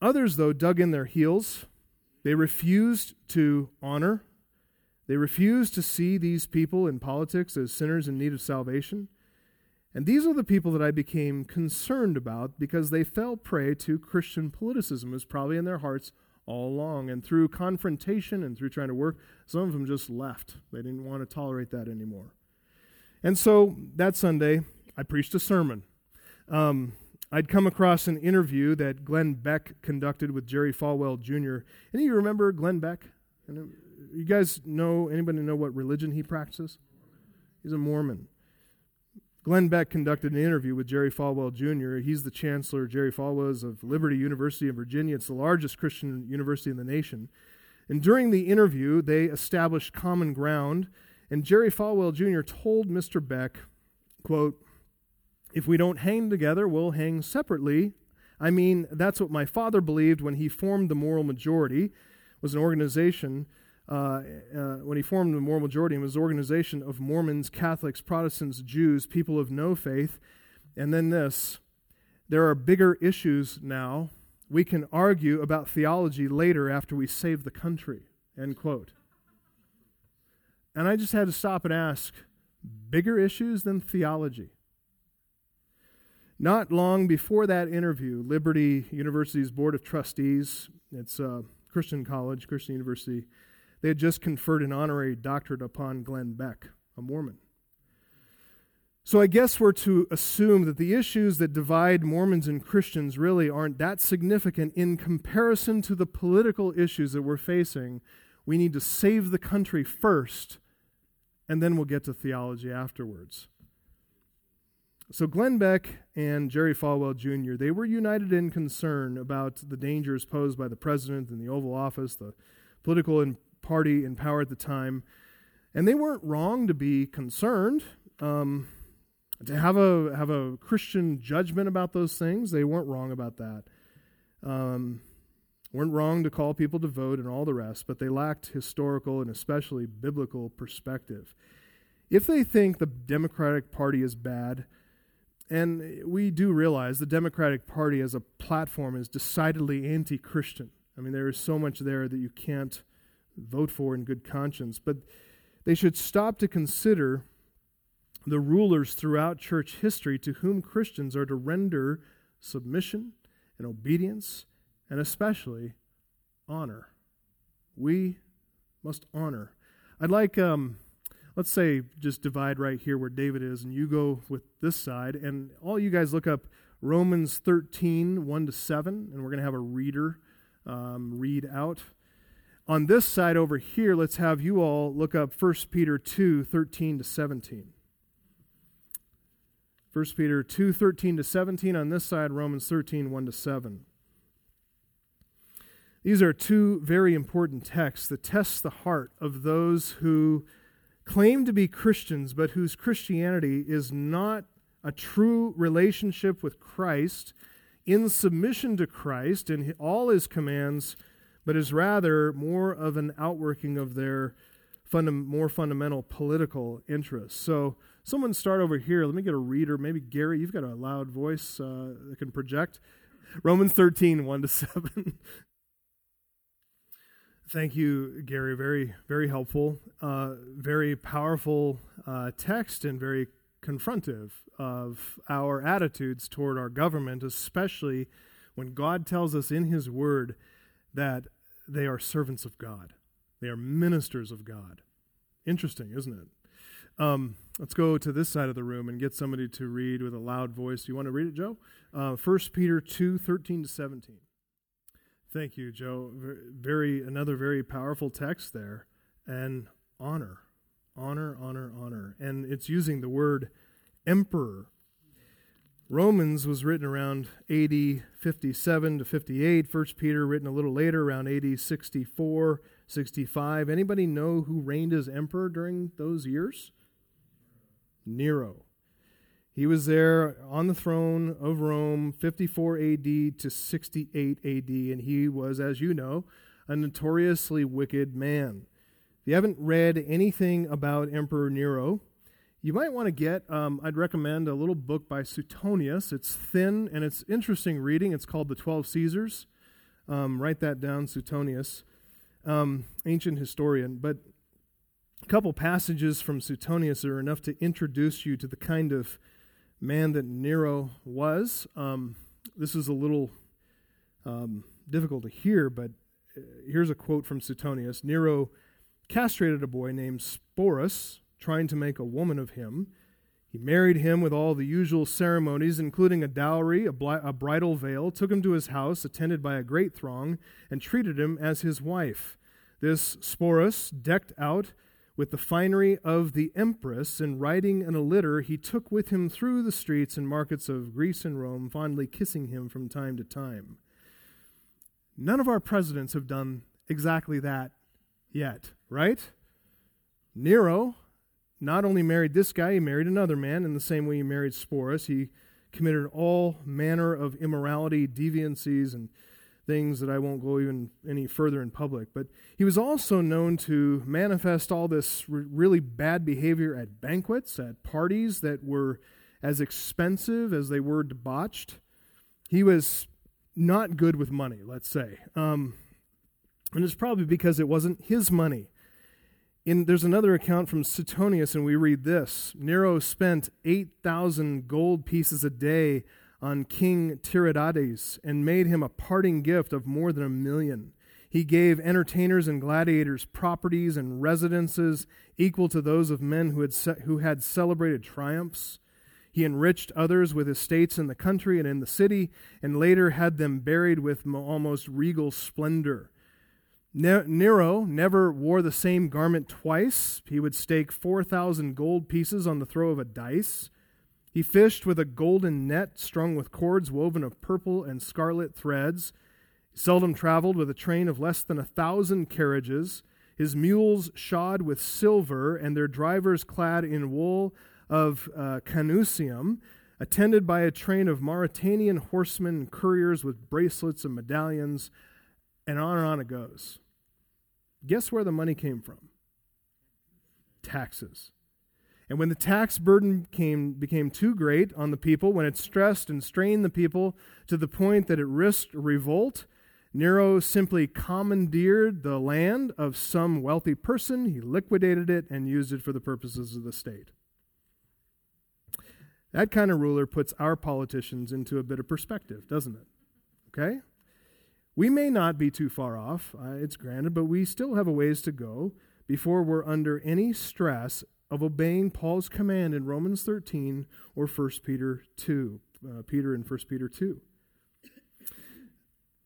[0.01, 1.65] Others, though, dug in their heels.
[2.23, 4.23] They refused to honor.
[5.07, 9.09] They refused to see these people in politics as sinners in need of salvation.
[9.93, 13.99] And these are the people that I became concerned about because they fell prey to
[13.99, 15.05] Christian politicism.
[15.05, 16.13] It was probably in their hearts
[16.45, 17.09] all along.
[17.09, 20.55] And through confrontation and through trying to work, some of them just left.
[20.71, 22.33] They didn't want to tolerate that anymore.
[23.23, 24.61] And so that Sunday,
[24.97, 25.83] I preached a sermon.
[26.49, 26.93] Um,
[27.31, 31.65] I'd come across an interview that Glenn Beck conducted with Jerry Falwell Jr.
[31.93, 33.05] Any of you remember Glenn Beck?
[33.47, 36.77] You guys know, anybody know what religion he practices?
[37.63, 38.27] He's a Mormon.
[39.43, 41.97] Glenn Beck conducted an interview with Jerry Falwell Jr.
[41.97, 42.85] He's the chancellor.
[42.85, 45.15] Jerry Falwell of Liberty University in Virginia.
[45.15, 47.27] It's the largest Christian university in the nation.
[47.89, 50.87] And during the interview, they established common ground.
[51.31, 52.41] And Jerry Falwell Jr.
[52.41, 53.25] told Mr.
[53.25, 53.57] Beck,
[54.23, 54.61] quote,
[55.53, 57.93] if we don't hang together, we'll hang separately.
[58.39, 61.91] I mean, that's what my father believed when he formed the Moral Majority,
[62.41, 63.47] was an organization
[63.89, 64.21] uh,
[64.55, 68.61] uh, when he formed the Moral Majority, it was an organization of Mormons, Catholics, Protestants,
[68.61, 70.19] Jews, people of no faith.
[70.75, 71.59] And then this
[72.29, 74.09] there are bigger issues now.
[74.49, 78.03] We can argue about theology later after we save the country.
[78.37, 78.91] End quote.
[80.75, 82.13] And I just had to stop and ask
[82.89, 84.51] bigger issues than theology?
[86.39, 92.73] Not long before that interview, Liberty University's Board of Trustees, it's a Christian college, Christian
[92.73, 93.25] university,
[93.81, 97.37] they had just conferred an honorary doctorate upon Glenn Beck, a Mormon.
[99.03, 103.49] So I guess we're to assume that the issues that divide Mormons and Christians really
[103.49, 108.01] aren't that significant in comparison to the political issues that we're facing.
[108.45, 110.59] We need to save the country first,
[111.49, 113.47] and then we'll get to theology afterwards.
[115.11, 120.25] So Glenn Beck and Jerry Falwell Jr., they were united in concern about the dangers
[120.25, 122.33] posed by the president in the Oval Office, the
[122.83, 123.19] political
[123.61, 125.03] party in power at the time.
[125.73, 127.83] And they weren't wrong to be concerned.
[128.19, 128.67] Um,
[129.45, 132.51] to have a have a Christian judgment about those things.
[132.51, 133.63] They weren't wrong about that.
[134.43, 135.01] Um,
[135.73, 139.21] weren't wrong to call people to vote and all the rest, but they lacked historical
[139.21, 141.35] and especially biblical perspective.
[142.09, 144.65] If they think the Democratic Party is bad,
[145.49, 150.71] and we do realize the Democratic Party as a platform is decidedly anti Christian.
[150.97, 152.83] I mean, there is so much there that you can't
[153.37, 154.79] vote for in good conscience.
[154.79, 154.97] But
[155.65, 157.25] they should stop to consider
[158.25, 162.01] the rulers throughout church history to whom Christians are to render
[162.39, 163.13] submission
[163.57, 164.45] and obedience
[164.89, 165.73] and especially
[166.47, 166.89] honor.
[167.75, 168.17] We
[168.83, 169.53] must honor.
[169.99, 170.77] I'd like, um,
[171.35, 175.15] let's say, just divide right here where David is, and you go with this side,
[175.15, 176.47] and all you guys look up
[176.81, 180.19] Romans 13, 1 to 7, and we're going to have a reader
[180.65, 181.79] um, read out.
[182.71, 186.99] On this side over here, let's have you all look up 1 Peter 2, 13
[186.99, 187.65] to 17.
[189.91, 191.75] 1 Peter 2 13 to 17.
[191.75, 193.81] On this side, Romans 13 1 to 7.
[196.03, 200.45] These are two very important texts that test the heart of those who
[201.03, 204.45] claim to be Christians, but whose Christianity is not
[204.81, 207.33] a true relationship with Christ
[207.85, 210.95] in submission to Christ and all his commands,
[211.45, 214.35] but is rather more of an outworking of their
[214.83, 217.39] funda- more fundamental political interests.
[217.39, 219.05] So, Someone start over here.
[219.05, 219.77] Let me get a reader.
[219.77, 222.79] Maybe Gary, you've got a loud voice uh, that can project.
[223.43, 225.17] Romans 13, 1 to 7.
[227.51, 228.55] Thank you, Gary.
[228.55, 229.77] Very, very helpful.
[230.01, 233.27] Uh, very powerful uh, text and very
[233.63, 238.07] confrontive of our attitudes toward our government, especially
[238.55, 240.35] when God tells us in His Word
[240.93, 241.25] that
[241.67, 242.93] they are servants of God,
[243.41, 244.81] they are ministers of God.
[245.45, 246.27] Interesting, isn't it?
[247.01, 250.13] Um, let's go to this side of the room and get somebody to read with
[250.13, 250.87] a loud voice.
[250.87, 251.57] You want to read it, Joe?
[251.93, 254.17] Uh, 1 Peter 2 13 to 17.
[255.33, 256.11] Thank you, Joe.
[256.13, 258.85] Very another very powerful text there,
[259.25, 259.67] and
[259.99, 260.39] honor,
[260.97, 263.49] honor, honor, honor, and it's using the word
[264.05, 264.67] emperor.
[265.91, 269.67] Romans was written around AD 57 to 58.
[269.67, 273.69] First Peter written a little later, around AD 64, 65.
[273.69, 276.71] Anybody know who reigned as emperor during those years?
[278.05, 278.63] Nero.
[279.51, 285.27] He was there on the throne of Rome 54 AD to 68 AD, and he
[285.27, 286.23] was, as you know,
[286.69, 288.65] a notoriously wicked man.
[289.19, 291.99] If you haven't read anything about Emperor Nero,
[292.61, 296.11] you might want to get, um, I'd recommend a little book by Suetonius.
[296.11, 298.13] It's thin and it's interesting reading.
[298.13, 299.47] It's called The Twelve Caesars.
[300.07, 301.83] Um, write that down, Suetonius,
[302.45, 303.97] um, ancient historian.
[303.97, 304.17] But
[305.23, 309.17] a couple passages from Suetonius are enough to introduce you to the kind of
[309.79, 311.65] man that Nero was.
[311.75, 312.15] Um,
[312.55, 313.31] this is a little
[314.23, 315.91] um, difficult to hear, but
[316.37, 318.51] uh, here's a quote from Suetonius Nero
[319.09, 322.87] castrated a boy named Sporus, trying to make a woman of him.
[323.51, 327.75] He married him with all the usual ceremonies, including a dowry, a, bli- a bridal
[327.75, 330.37] veil, took him to his house, attended by a great throng,
[330.69, 332.37] and treated him as his wife.
[332.79, 334.71] This Sporus, decked out
[335.17, 339.27] with the finery of the empress, and riding in a litter, he took with him
[339.27, 343.23] through the streets and markets of Greece and Rome, fondly kissing him from time to
[343.25, 343.77] time.
[345.17, 347.71] None of our presidents have done exactly that
[348.31, 349.19] yet, right?
[350.33, 350.95] Nero
[351.61, 354.53] not only married this guy, he married another man in the same way he married
[354.53, 355.05] Sporus.
[355.05, 355.29] He
[355.71, 359.09] committed all manner of immorality, deviancies, and
[359.67, 362.09] things that I won't go even any further in public.
[362.13, 367.59] But he was also known to manifest all this re- really bad behavior at banquets,
[367.59, 368.99] at parties that were
[369.43, 371.79] as expensive as they were debauched.
[372.49, 373.07] He was
[373.55, 375.19] not good with money, let's say.
[375.35, 375.75] Um,
[376.73, 378.70] and it's probably because it wasn't his money.
[379.63, 385.43] In, there's another account from Suetonius, and we read this Nero spent 8,000 gold pieces
[385.43, 386.03] a day
[386.41, 390.93] on King Tiridates and made him a parting gift of more than a million.
[391.29, 395.05] He gave entertainers and gladiators properties and residences
[395.37, 396.73] equal to those of men who had,
[397.05, 398.79] who had celebrated triumphs.
[399.31, 402.31] He enriched others with estates in the country and in the city,
[402.63, 406.10] and later had them buried with almost regal splendor.
[406.93, 410.21] Nero never wore the same garment twice.
[410.25, 413.69] He would stake 4,000 gold pieces on the throw of a dice.
[414.33, 419.13] He fished with a golden net strung with cords woven of purple and scarlet threads.
[419.71, 423.03] He seldom traveled with a train of less than a thousand carriages,
[423.37, 427.53] his mules shod with silver, and their drivers clad in wool
[427.89, 429.59] of uh, Canusium,
[429.99, 434.91] attended by a train of Mauritanian horsemen and couriers with bracelets and medallions,
[435.67, 436.79] and on and on it goes.
[437.85, 439.09] Guess where the money came from?
[440.63, 441.31] Taxes.
[442.09, 446.09] And when the tax burden came, became too great on the people, when it stressed
[446.09, 447.15] and strained the people
[447.47, 449.45] to the point that it risked revolt,
[449.93, 455.81] Nero simply commandeered the land of some wealthy person, he liquidated it, and used it
[455.81, 457.11] for the purposes of the state.
[459.31, 462.87] That kind of ruler puts our politicians into a bit of perspective, doesn't it?
[463.49, 463.79] Okay?
[464.75, 467.91] We may not be too far off, uh, it's granted, but we still have a
[467.91, 468.73] ways to go
[469.07, 475.03] before we're under any stress of obeying Paul's command in Romans 13 or 1 Peter
[475.17, 475.59] 2.
[475.83, 477.21] Uh, Peter in 1 Peter 2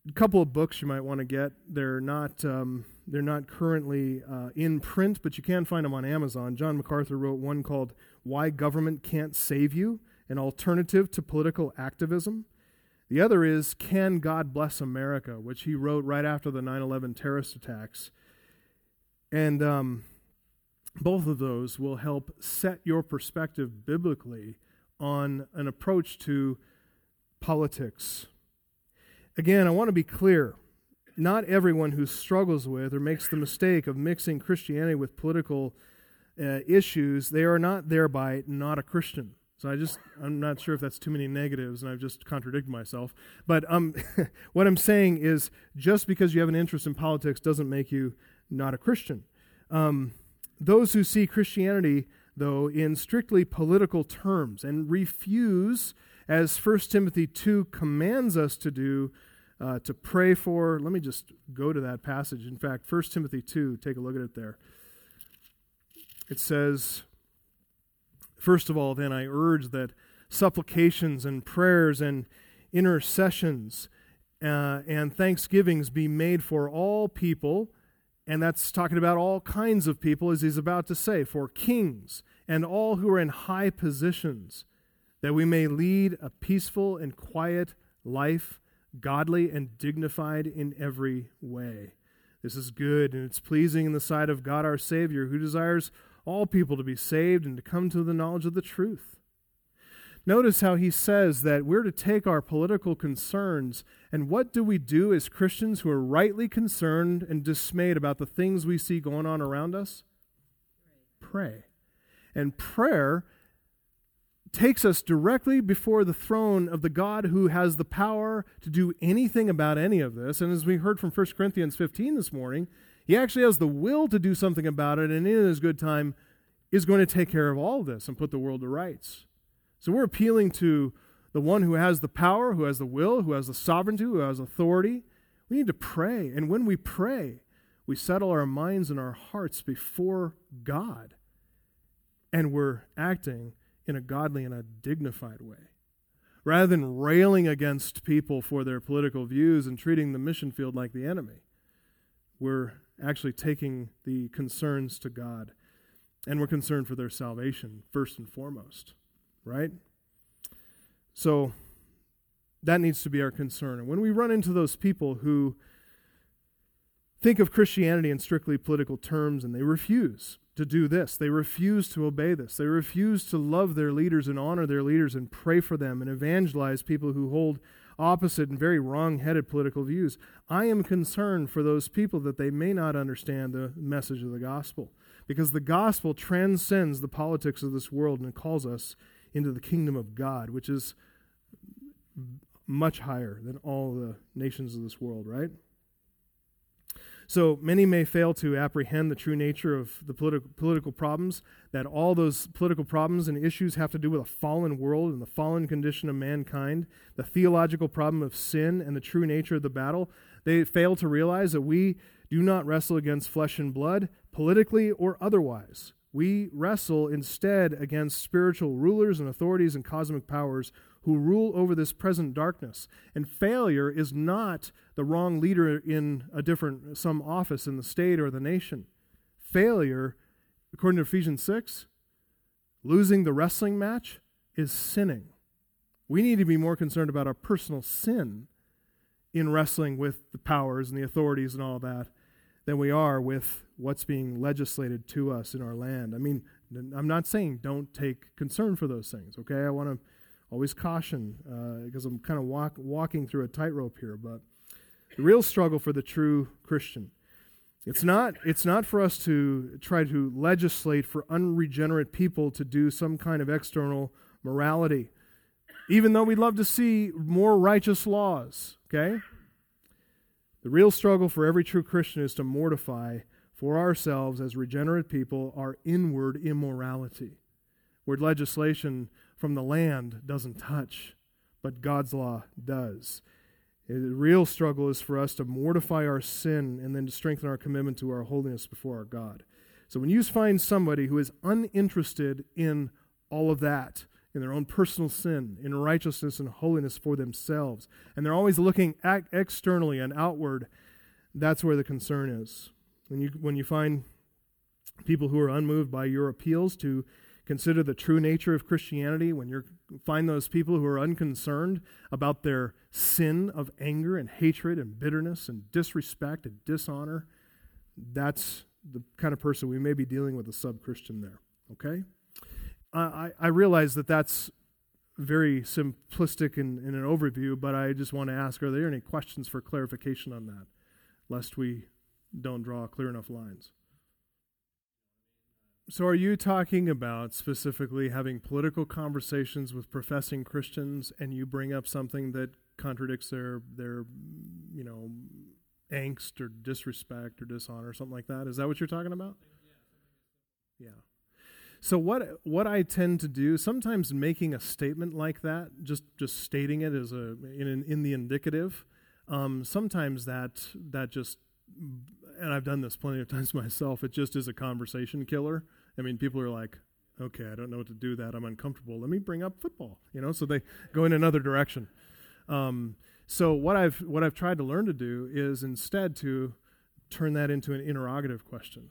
[0.08, 1.52] a couple of books you might want to get.
[1.68, 6.06] They're not um, they're not currently uh, in print, but you can find them on
[6.06, 6.56] Amazon.
[6.56, 7.94] John MacArthur wrote one called
[8.24, 12.46] "Why Government Can't Save You: An Alternative to Political Activism."
[13.10, 17.56] The other is "Can God Bless America," which he wrote right after the 9/11 terrorist
[17.56, 18.12] attacks,
[19.32, 20.04] and um,
[21.02, 24.58] both of those will help set your perspective biblically
[25.00, 26.58] on an approach to
[27.42, 28.28] politics
[29.38, 30.56] Again, I want to be clear.
[31.18, 35.74] Not everyone who struggles with or makes the mistake of mixing Christianity with political
[36.40, 39.36] uh, issues, they are not thereby not a Christian.
[39.58, 42.70] So I just, I'm not sure if that's too many negatives, and I've just contradicted
[42.70, 43.14] myself.
[43.48, 43.96] But um,
[44.54, 48.16] what I'm saying is just because you have an interest in politics doesn't make you
[48.50, 49.24] not a Christian.
[49.72, 50.14] Um,
[50.60, 55.94] those who see Christianity, though, in strictly political terms and refuse
[56.28, 59.12] as 1 Timothy 2 commands us to do,
[59.62, 60.80] uh, to pray for.
[60.80, 62.46] Let me just go to that passage.
[62.46, 64.58] In fact, 1 Timothy 2, take a look at it there.
[66.30, 67.04] It says,
[68.38, 69.92] First of all, then, I urge that
[70.30, 72.26] supplications and prayers and
[72.74, 73.90] intercessions
[74.44, 77.70] uh, and thanksgivings be made for all people.
[78.28, 82.24] And that's talking about all kinds of people, as he's about to say, for kings
[82.48, 84.66] and all who are in high positions
[85.22, 87.74] that we may lead a peaceful and quiet
[88.04, 88.60] life,
[89.00, 91.94] godly and dignified in every way.
[92.44, 95.92] This is good and it's pleasing in the sight of God our Savior, who desires
[96.26, 99.16] all people to be saved and to come to the knowledge of the truth.
[100.28, 104.80] Notice how he says that we're to take our political concerns, and what do we
[104.80, 109.28] do as Christians who are rightly concerned and dismayed about the things we see going
[109.28, 110.04] on around us?
[111.20, 111.66] Pray.
[112.34, 113.24] And prayer
[114.52, 118.94] takes us directly before the throne of the God who has the power to do
[119.02, 120.42] anything about any of this.
[120.42, 122.68] And as we heard from 1 Corinthians 15 this morning,
[123.06, 126.16] he actually has the will to do something about it, and in his good time
[126.72, 129.26] is going to take care of all of this and put the world to rights.
[129.80, 130.94] So we're appealing to
[131.32, 134.20] the one who has the power, who has the will, who has the sovereignty, who
[134.20, 135.04] has authority.
[135.50, 136.30] We need to pray.
[136.30, 137.42] And when we pray,
[137.86, 141.14] we settle our minds and our hearts before God.
[142.34, 143.54] And we're acting
[143.86, 145.70] in a godly and a dignified way.
[146.44, 150.94] Rather than railing against people for their political views and treating the mission field like
[150.94, 151.42] the enemy,
[152.40, 152.74] we're
[153.04, 155.52] actually taking the concerns to God
[156.28, 158.94] and we're concerned for their salvation first and foremost,
[159.44, 159.72] right?
[161.14, 161.54] So
[162.64, 163.80] that needs to be our concern.
[163.80, 165.56] And when we run into those people who
[167.22, 171.18] think of Christianity in strictly political terms and they refuse to do this.
[171.18, 172.58] They refuse to obey this.
[172.58, 176.10] They refuse to love their leaders and honor their leaders and pray for them and
[176.10, 177.60] evangelize people who hold
[177.98, 180.18] opposite and very wrong headed political views.
[180.50, 184.40] I am concerned for those people that they may not understand the message of the
[184.40, 184.92] gospel
[185.28, 188.96] because the gospel transcends the politics of this world and calls us
[189.34, 190.96] into the kingdom of God, which is
[192.68, 195.50] much higher than all the nations of this world, right?
[197.28, 201.86] So many may fail to apprehend the true nature of the politi- political problems, that
[201.86, 205.26] all those political problems and issues have to do with a fallen world and the
[205.26, 209.70] fallen condition of mankind, the theological problem of sin and the true nature of the
[209.70, 210.10] battle.
[210.44, 211.96] They fail to realize that we
[212.30, 215.94] do not wrestle against flesh and blood, politically or otherwise.
[216.14, 220.72] We wrestle instead against spiritual rulers and authorities and cosmic powers
[221.06, 222.88] who rule over this present darkness.
[223.14, 228.20] And failure is not the wrong leader in a different some office in the state
[228.20, 228.86] or the nation.
[229.52, 230.16] Failure,
[230.74, 231.86] according to Ephesians 6,
[232.84, 234.20] losing the wrestling match
[234.56, 235.30] is sinning.
[236.08, 238.48] We need to be more concerned about our personal sin
[239.34, 242.08] in wrestling with the powers and the authorities and all that
[242.66, 246.16] than we are with what's being legislated to us in our land.
[246.16, 246.42] I mean,
[246.96, 249.66] I'm not saying don't take concern for those things, okay?
[249.66, 250.00] I want to
[250.56, 251.36] always caution
[251.86, 254.40] because uh, I'm kind of walk, walking through a tightrope here, but
[255.18, 257.12] the real struggle for the true Christian.
[257.86, 262.90] It's not, it's not for us to try to legislate for unregenerate people to do
[262.90, 265.10] some kind of external morality,
[265.90, 269.20] even though we'd love to see more righteous laws, okay?
[270.64, 273.20] The real struggle for every true Christian is to mortify
[273.54, 277.40] for ourselves as regenerate people our inward immorality,
[278.06, 279.10] where legislation
[279.46, 281.14] from the land doesn't touch,
[281.62, 283.22] but God's law does.
[283.88, 287.56] The real struggle is for us to mortify our sin and then to strengthen our
[287.56, 289.44] commitment to our holiness before our God.
[289.88, 292.90] So when you find somebody who is uninterested in
[293.30, 297.88] all of that, in their own personal sin, in righteousness and holiness for themselves.
[298.16, 298.96] And they're always looking
[299.32, 300.66] externally and outward.
[301.36, 302.72] That's where the concern is.
[303.10, 304.06] When you, when you find
[305.06, 307.06] people who are unmoved by your appeals to
[307.46, 309.64] consider the true nature of Christianity, when you
[310.06, 311.82] find those people who are unconcerned
[312.12, 317.28] about their sin of anger and hatred and bitterness and disrespect and dishonor,
[317.98, 321.40] that's the kind of person we may be dealing with a sub Christian there.
[321.72, 322.04] Okay?
[322.94, 324.50] I, I realize that that's
[325.18, 329.02] very simplistic in, in an overview, but I just want to ask are there any
[329.02, 330.68] questions for clarification on that,
[331.30, 331.86] lest we
[332.40, 333.72] don't draw clear enough lines?
[335.88, 341.72] So, are you talking about specifically having political conversations with professing Christians and you bring
[341.72, 344.06] up something that contradicts their, their
[344.74, 345.12] you know,
[345.92, 348.48] angst or disrespect or dishonor or something like that?
[348.48, 349.36] Is that what you're talking about?
[350.80, 350.90] Yeah.
[351.82, 356.42] So what what I tend to do sometimes making a statement like that, just just
[356.42, 358.86] stating it as a in in the indicative,
[359.28, 361.38] um, sometimes that that just
[362.40, 364.04] and I've done this plenty of times myself.
[364.04, 365.64] It just is a conversation killer.
[365.98, 366.78] I mean, people are like,
[367.20, 368.36] "Okay, I don't know what to do that.
[368.36, 369.00] I'm uncomfortable.
[369.00, 370.62] Let me bring up football." You know, so they
[370.94, 371.88] go in another direction.
[372.48, 372.96] Um,
[373.28, 376.54] so what I've what I've tried to learn to do is instead to
[377.10, 378.90] turn that into an interrogative question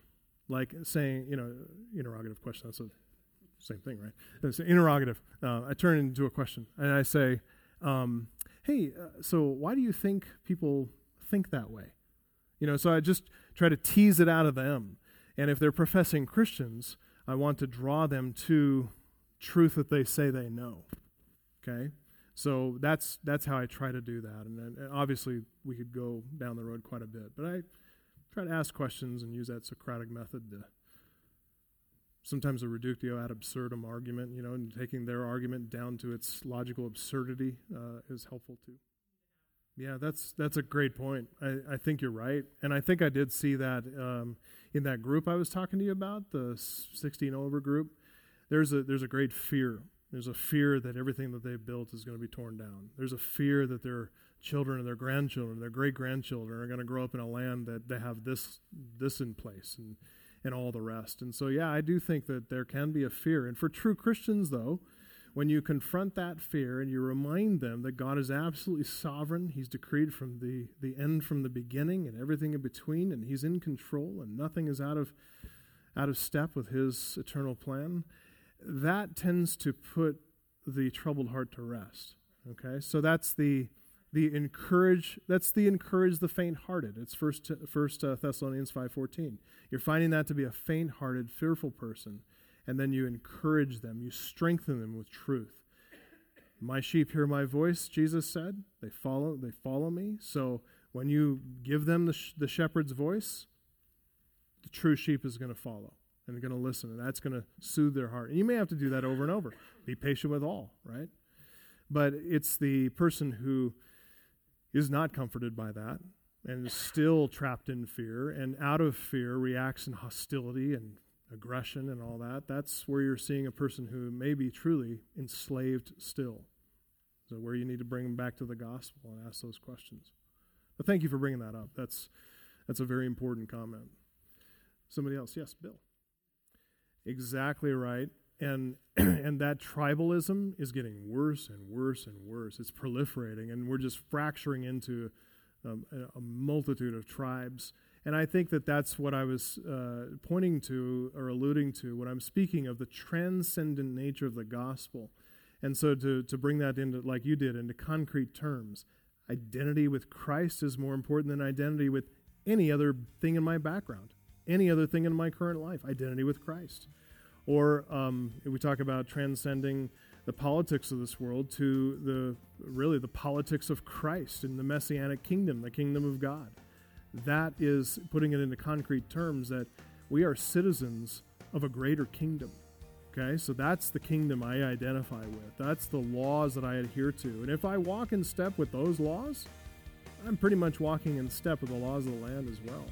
[0.48, 1.52] like saying, you know,
[1.96, 2.68] interrogative question.
[2.68, 2.90] That's the
[3.58, 4.12] same thing, right?
[4.42, 5.20] It's an interrogative.
[5.42, 7.40] Uh, I turn it into a question, and I say,
[7.80, 8.28] um,
[8.62, 10.90] "Hey, uh, so why do you think people
[11.30, 11.92] think that way?"
[12.58, 13.24] You know, so I just
[13.54, 14.96] try to tease it out of them.
[15.36, 16.96] And if they're professing Christians,
[17.26, 18.90] I want to draw them to
[19.40, 20.84] truth that they say they know.
[21.62, 21.90] Okay,
[22.34, 24.44] so that's that's how I try to do that.
[24.46, 27.62] And, and obviously, we could go down the road quite a bit, but I
[28.32, 30.64] try to ask questions and use that Socratic method to
[32.22, 36.40] sometimes a reductio ad absurdum argument, you know, and taking their argument down to its
[36.44, 38.74] logical absurdity uh, is helpful too.
[39.76, 41.28] Yeah, that's that's a great point.
[41.42, 44.36] I, I think you're right, and I think I did see that um,
[44.72, 47.88] in that group I was talking to you about, the 16 over group.
[48.50, 49.82] There's a there's a great fear.
[50.12, 52.90] There's a fear that everything that they've built is going to be torn down.
[52.96, 54.10] There's a fear that they're
[54.40, 57.66] children and their grandchildren, their great grandchildren are going to grow up in a land
[57.66, 58.60] that they have this
[58.98, 59.96] this in place and
[60.44, 61.22] and all the rest.
[61.22, 63.46] And so yeah, I do think that there can be a fear.
[63.46, 64.80] And for true Christians though,
[65.34, 69.68] when you confront that fear and you remind them that God is absolutely sovereign, he's
[69.68, 73.60] decreed from the the end from the beginning and everything in between and he's in
[73.60, 75.12] control and nothing is out of
[75.96, 78.04] out of step with his eternal plan,
[78.60, 80.16] that tends to put
[80.66, 82.14] the troubled heart to rest.
[82.50, 82.80] Okay?
[82.80, 83.68] So that's the
[84.12, 89.38] the encourage that's the encourage the faint-hearted it's first first uh, thessalonians 5.14
[89.72, 92.20] you're finding that to be a faint-hearted fearful person
[92.66, 95.62] and then you encourage them you strengthen them with truth.
[96.60, 98.64] My sheep hear my voice jesus said.
[98.82, 100.16] They follow they follow me.
[100.20, 100.62] So
[100.92, 103.46] when you give them the, sh- the shepherd's voice
[104.62, 105.94] the true sheep is going to follow
[106.26, 108.30] and they're going to listen and that's going to soothe their heart.
[108.30, 109.52] And you may have to do that over and over.
[109.84, 111.08] Be patient with all right?
[111.90, 113.74] But it's the person who
[114.72, 115.98] is not comforted by that
[116.44, 120.94] and is still trapped in fear and out of fear reacts in hostility and
[121.34, 125.92] aggression and all that, that's where you're seeing a person who may be truly enslaved
[125.98, 126.42] still.
[127.28, 130.12] So, where you need to bring them back to the gospel and ask those questions.
[130.76, 131.70] But thank you for bringing that up.
[131.76, 132.08] That's,
[132.66, 133.84] that's a very important comment.
[134.88, 135.36] Somebody else?
[135.36, 135.80] Yes, Bill.
[137.06, 138.08] Exactly right.
[138.40, 142.58] And and that tribalism is getting worse and worse and worse.
[142.60, 145.10] It's proliferating, and we're just fracturing into
[145.64, 147.72] um, a, a, multitude of tribes.
[148.06, 152.06] And I think that that's what I was uh, pointing to or alluding to when
[152.06, 155.10] I'm speaking of the transcendent nature of the gospel.
[155.62, 158.84] And so to, to bring that into, like you did, into concrete terms,
[159.30, 162.04] identity with Christ is more important than identity with
[162.46, 164.10] any other thing in my background,
[164.46, 165.80] any other thing in my current life.
[165.88, 166.88] Identity with Christ.
[167.46, 169.88] Or um, we talk about transcending
[170.26, 175.22] the politics of this world to the really the politics of Christ in the messianic
[175.22, 176.50] kingdom, the kingdom of God.
[177.24, 179.66] That is putting it into concrete terms that
[180.10, 182.50] we are citizens of a greater kingdom.
[183.16, 185.56] Okay, so that's the kingdom I identify with.
[185.56, 187.28] That's the laws that I adhere to.
[187.28, 189.46] And if I walk in step with those laws,
[190.26, 192.84] I'm pretty much walking in step with the laws of the land as well.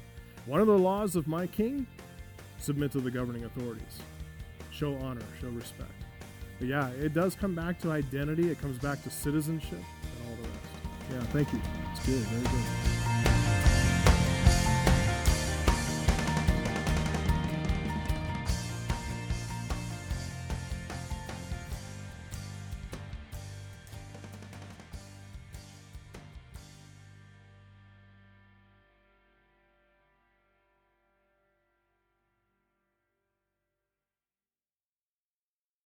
[0.45, 1.85] One of the laws of my king
[2.57, 3.99] submit to the governing authorities,
[4.71, 5.91] show honor, show respect.
[6.59, 10.35] But yeah, it does come back to identity, it comes back to citizenship and all
[10.37, 10.63] the rest.
[11.11, 11.59] Yeah, thank you.
[11.91, 12.92] It's good, very good.